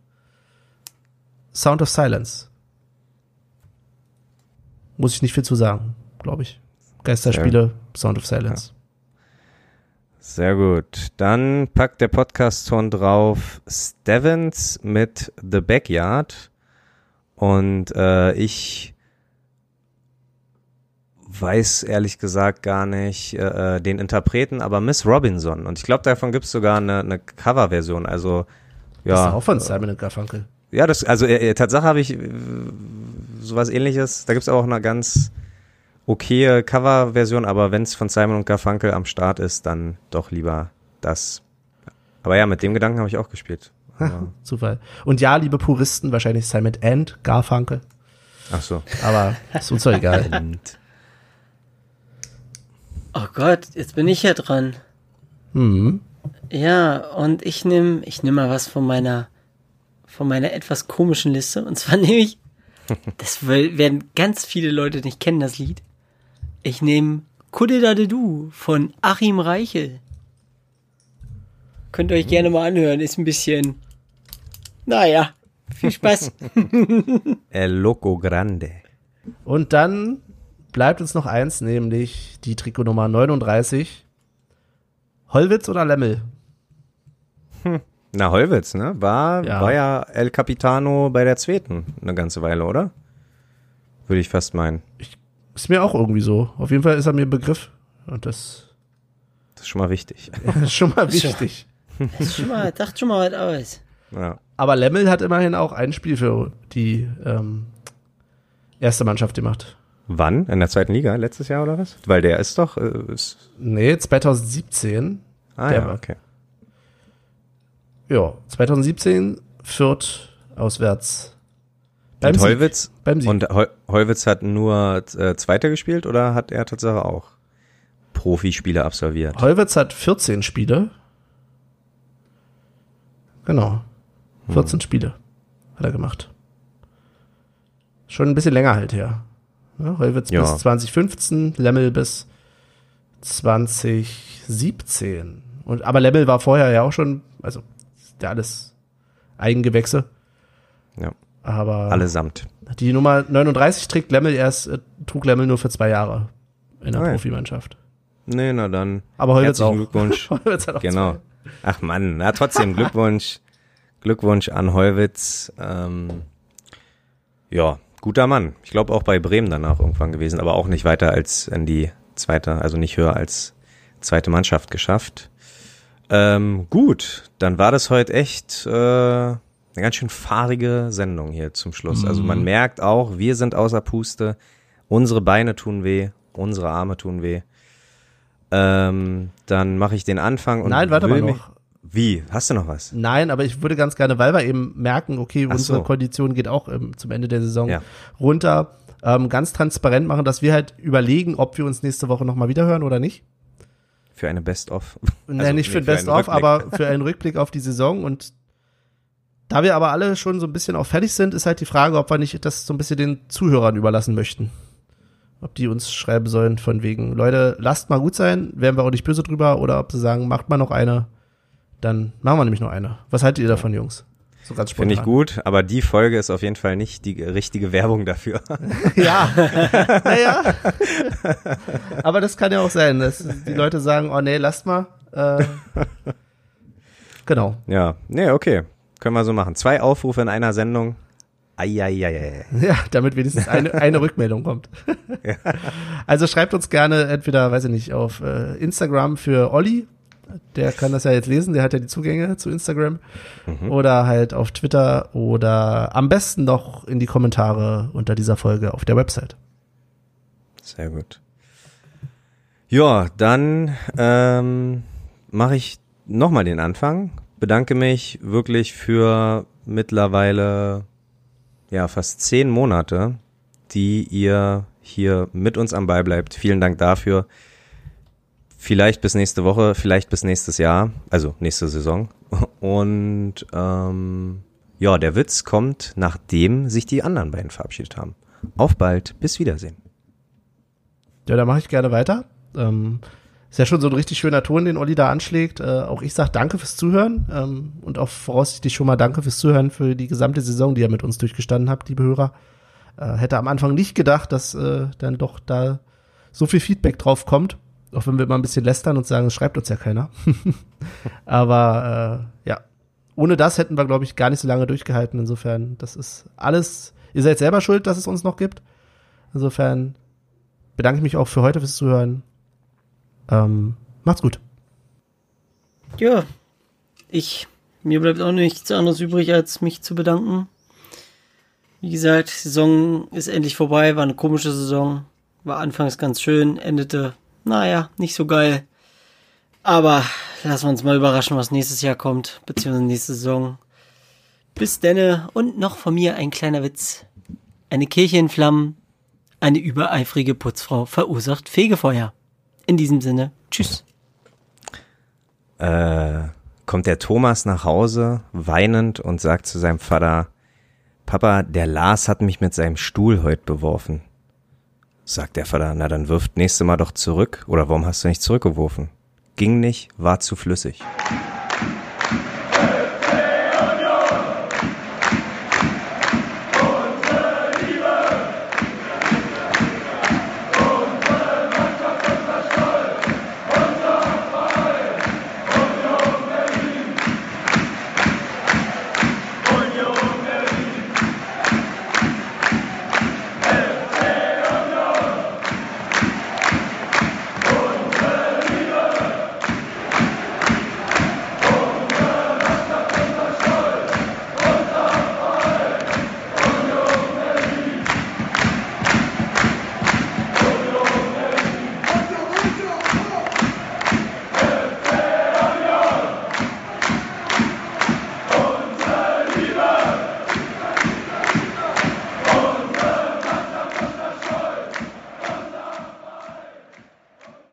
[1.54, 2.48] Sound of Silence.
[4.98, 6.60] Muss ich nicht viel zu sagen, glaube ich.
[7.04, 8.72] Geisterspiele, Sound of Silence.
[10.20, 11.08] Sehr gut.
[11.16, 16.52] Dann packt der Podcast-Ton drauf Stevens mit The Backyard.
[17.36, 18.94] Und äh, ich
[21.28, 25.66] weiß ehrlich gesagt gar nicht äh, den Interpreten, aber Miss Robinson.
[25.66, 28.06] Und ich glaube, davon gibt es sogar eine, eine Coverversion.
[28.06, 28.46] Also
[29.06, 29.14] ja.
[29.14, 30.46] Das ist auch von Simon Garfunkel.
[30.72, 32.18] Ja, das, also äh, Tatsache habe ich äh,
[33.40, 34.26] sowas ähnliches.
[34.26, 35.32] Da gibt es auch eine ganz
[36.08, 40.72] okaye Coverversion, aber wenn es von Simon und Garfunkel am Start ist, dann doch lieber
[41.02, 41.44] das.
[42.24, 43.72] Aber ja, mit dem Gedanken habe ich auch gespielt.
[44.00, 44.80] Aber, Zufall.
[45.06, 47.82] Und ja, liebe Puristen, wahrscheinlich Simon and Garfunkel.
[48.52, 48.82] ach so.
[49.04, 50.28] Aber ist uns doch egal.
[50.32, 50.80] Und
[53.14, 54.76] Oh Gott, jetzt bin ich ja dran.
[55.54, 56.02] Mhm.
[56.52, 59.28] Ja, und ich nehme ich nehm mal was von meiner
[60.06, 61.66] von meiner etwas komischen Liste.
[61.66, 62.38] Und zwar nehme ich,
[63.18, 65.82] das werden ganz viele Leute nicht kennen, das Lied.
[66.68, 67.22] Ich nehme
[68.10, 70.02] Du von Achim Reichel.
[71.94, 73.76] Könnt ihr euch gerne mal anhören, ist ein bisschen,
[74.86, 75.30] naja,
[75.74, 76.34] viel Spaß.
[77.52, 78.74] El Loco Grande.
[79.46, 80.22] Und dann
[80.74, 84.06] bleibt uns noch eins, nämlich die Trikotnummer 39.
[85.30, 86.22] Hollwitz oder Lemmel?
[88.12, 88.94] Na, Heuwitz, ne?
[89.00, 89.62] War Ja.
[89.62, 92.92] war ja El Capitano bei der zweiten eine ganze Weile, oder?
[94.08, 94.82] Würde ich fast meinen.
[95.58, 96.52] Ist mir auch irgendwie so.
[96.60, 97.72] Auf jeden Fall ist er mir ein Begriff.
[98.06, 98.68] Und das
[99.56, 100.32] Das ist schon mal wichtig.
[100.62, 101.66] ist schon mal wichtig.
[101.98, 103.82] Das ist schon mal, dacht schon mal was aus.
[104.12, 104.38] Ja.
[104.56, 107.66] Aber Lemmel hat immerhin auch ein Spiel für die ähm,
[108.80, 109.76] erste Mannschaft gemacht.
[110.08, 110.46] Wann?
[110.46, 111.16] In der zweiten Liga?
[111.16, 111.98] Letztes Jahr oder was?
[112.06, 112.78] Weil der ist doch.
[112.78, 115.22] Äh, ist, Nee, 2017.
[115.56, 116.16] ah Der ja, okay.
[118.10, 121.36] Ja, 2017 Fürth auswärts.
[122.20, 122.50] Beim Und Sieg.
[122.50, 123.30] Heuwitz, Beim Sieg.
[123.30, 127.26] und Heu, Heuwitz hat nur äh, Zweiter gespielt oder hat er tatsächlich auch
[128.14, 129.40] Profispiele absolviert?
[129.42, 130.90] Heuwitz hat 14 Spiele.
[133.46, 133.82] Genau.
[134.50, 135.14] 14 Spiele
[135.76, 136.32] hat er gemacht.
[138.08, 139.24] Schon ein bisschen länger halt her.
[139.78, 140.42] Ja, Heuwitz Ja.
[140.42, 142.26] bis 2015, Lemmel bis
[143.22, 145.44] 2017.
[145.66, 147.62] Und, aber Lemmel war vorher ja auch schon, also
[147.98, 148.74] ist ja alles
[149.38, 150.06] Eigengewächse.
[151.00, 151.12] Ja.
[151.48, 152.46] Aber Allesamt.
[152.80, 156.28] die Nummer 39 trägt Lemmel erst, äh, trug Lemmel nur für zwei Jahre
[156.84, 157.12] in der Ah ja.
[157.14, 157.78] Profimannschaft.
[158.26, 159.02] Nee, na dann.
[159.18, 159.76] Aber Herzlichen auch.
[159.76, 160.30] Glückwunsch.
[160.30, 161.14] Heuwitz hat auch Genau.
[161.14, 161.20] zwei.
[161.64, 163.40] Ach Mann, na trotzdem Glückwunsch.
[164.02, 165.54] Glückwunsch an Heuwitz.
[165.58, 166.24] Ähm,
[167.50, 168.56] ja, guter Mann.
[168.64, 171.92] Ich glaube auch bei Bremen danach irgendwann gewesen, aber auch nicht weiter als in die
[172.16, 173.54] zweite, also nicht höher als
[174.02, 175.30] zweite Mannschaft geschafft.
[176.10, 179.36] Ähm, gut, dann war das heute echt äh,
[179.78, 182.04] eine ganz schön fahrige Sendung hier zum Schluss.
[182.04, 184.36] Also man merkt auch, wir sind außer Puste,
[184.90, 187.42] unsere Beine tun weh, unsere Arme tun weh.
[188.50, 191.52] Ähm, dann mache ich den Anfang und Nein, warte mal noch.
[191.84, 192.24] Wie?
[192.32, 192.92] Hast du noch was?
[192.92, 195.84] Nein, aber ich würde ganz gerne, weil wir eben merken, okay, Ach unsere so.
[195.84, 197.82] Kondition geht auch ähm, zum Ende der Saison Ja.
[198.20, 202.48] runter, ähm, ganz transparent machen, dass wir halt überlegen, ob wir uns nächste Woche nochmal
[202.50, 203.24] wiederhören oder nicht.
[204.16, 205.00] Für eine Best-of?
[205.28, 208.04] Nein, Also, nicht nee, für ein Best-of, aber für einen Rückblick auf die Saison.
[208.04, 208.34] Und
[209.48, 211.98] da wir aber alle schon so ein bisschen auch fertig sind, ist halt die Frage,
[211.98, 214.52] ob wir nicht das so ein bisschen den Zuhörern überlassen möchten.
[215.40, 218.92] Ob die uns schreiben sollen von wegen, Leute, lasst mal gut sein, wären wir auch
[218.92, 221.08] nicht böse drüber, oder ob sie sagen, macht mal noch eine,
[221.80, 222.98] dann machen wir nämlich noch eine.
[223.10, 224.06] Was haltet ihr davon, Jungs?
[224.44, 224.72] So ganz.
[224.72, 228.42] Finde ich gut, aber die Folge ist auf jeden Fall nicht die richtige Werbung dafür.
[228.96, 229.30] Ja,
[230.04, 230.56] naja.
[232.02, 234.88] Aber das kann ja auch sein, dass die Leute sagen, oh nee, lasst mal.
[235.12, 235.44] Äh,
[237.26, 237.58] genau.
[237.68, 238.64] ja, nee, okay.
[239.00, 239.56] Können wir so machen.
[239.56, 240.96] Zwei Aufrufe in einer Sendung.
[241.56, 242.46] Eieiei.
[242.62, 244.70] Ja, damit wenigstens eine, eine Rückmeldung kommt.
[246.06, 249.88] Also schreibt uns gerne entweder, weiß ich nicht, auf äh, Instagram für Olli.
[250.56, 253.00] Der kann das ja jetzt lesen, der hat ja die Zugänge zu Instagram.
[253.70, 258.84] Oder halt auf Twitter oder am besten noch in die Kommentare unter dieser Folge auf
[258.84, 259.38] der Website.
[260.62, 261.22] Sehr gut.
[262.68, 264.84] Ja, dann ähm,
[265.32, 267.12] mache ich nochmal den Anfang.
[267.40, 270.86] Bedanke mich wirklich für mittlerweile
[271.70, 273.20] ja fast zehn Monate,
[273.72, 276.34] die ihr hier mit uns am Ball bleibt.
[276.34, 277.28] Vielen Dank dafür.
[278.58, 282.10] Vielleicht bis nächste Woche, vielleicht bis nächstes Jahr, also nächste Saison.
[282.60, 284.42] Und ähm,
[284.80, 288.16] ja, der Witz kommt, nachdem sich die anderen beiden verabschiedet haben.
[288.58, 289.78] Auf bald, bis Wiedersehen.
[291.28, 292.26] Ja, da mache ich gerne weiter.
[292.56, 293.00] Ähm,
[293.50, 295.60] ist ja schon so ein richtig schöner Ton, den Olli da anschlägt.
[295.60, 299.38] Äh, auch ich sage danke fürs Zuhören ähm, und auch voraussichtlich schon mal danke fürs
[299.38, 302.34] Zuhören für die gesamte Saison, die ihr mit uns durchgestanden habt, liebe Hörer.
[302.98, 305.80] Äh, hätte am Anfang nicht gedacht, dass äh, dann doch da
[306.32, 307.58] so viel Feedback drauf kommt.
[307.94, 310.10] Auch wenn wir immer ein bisschen lästern und sagen, es schreibt uns ja keiner.
[311.26, 312.60] Aber äh, ja,
[313.16, 315.20] ohne das hätten wir, glaube ich, gar nicht so lange durchgehalten.
[315.20, 318.62] Insofern, das ist alles, ihr seid selber schuld, dass es uns noch gibt.
[319.34, 319.96] Insofern
[320.76, 322.24] bedanke ich mich auch für heute fürs Zuhören.
[323.30, 324.40] Ähm, macht's gut.
[325.98, 326.24] Ja,
[327.10, 327.48] ich,
[327.84, 330.48] mir bleibt auch nichts anderes übrig, als mich zu bedanken.
[331.82, 335.06] Wie gesagt, Saison ist endlich vorbei, war eine komische Saison.
[335.44, 337.14] War anfangs ganz schön, endete,
[337.44, 338.68] naja, nicht so geil.
[339.64, 340.04] Aber
[340.44, 343.58] lassen wir uns mal überraschen, was nächstes Jahr kommt, beziehungsweise nächste Saison.
[344.56, 347.06] Bis denne und noch von mir ein kleiner Witz.
[347.70, 348.78] Eine Kirche in Flammen,
[349.40, 352.14] eine übereifrige Putzfrau verursacht Fegefeuer.
[352.68, 353.84] In diesem Sinne, tschüss.
[355.58, 356.24] Äh,
[356.66, 360.28] kommt der Thomas nach Hause, weinend und sagt zu seinem Vater,
[361.06, 364.02] Papa, der Lars hat mich mit seinem Stuhl heute beworfen.
[365.06, 367.46] Sagt der Vater, na dann wirft nächste Mal doch zurück.
[367.48, 368.90] Oder warum hast du nicht zurückgeworfen?
[369.38, 370.84] Ging nicht, war zu flüssig.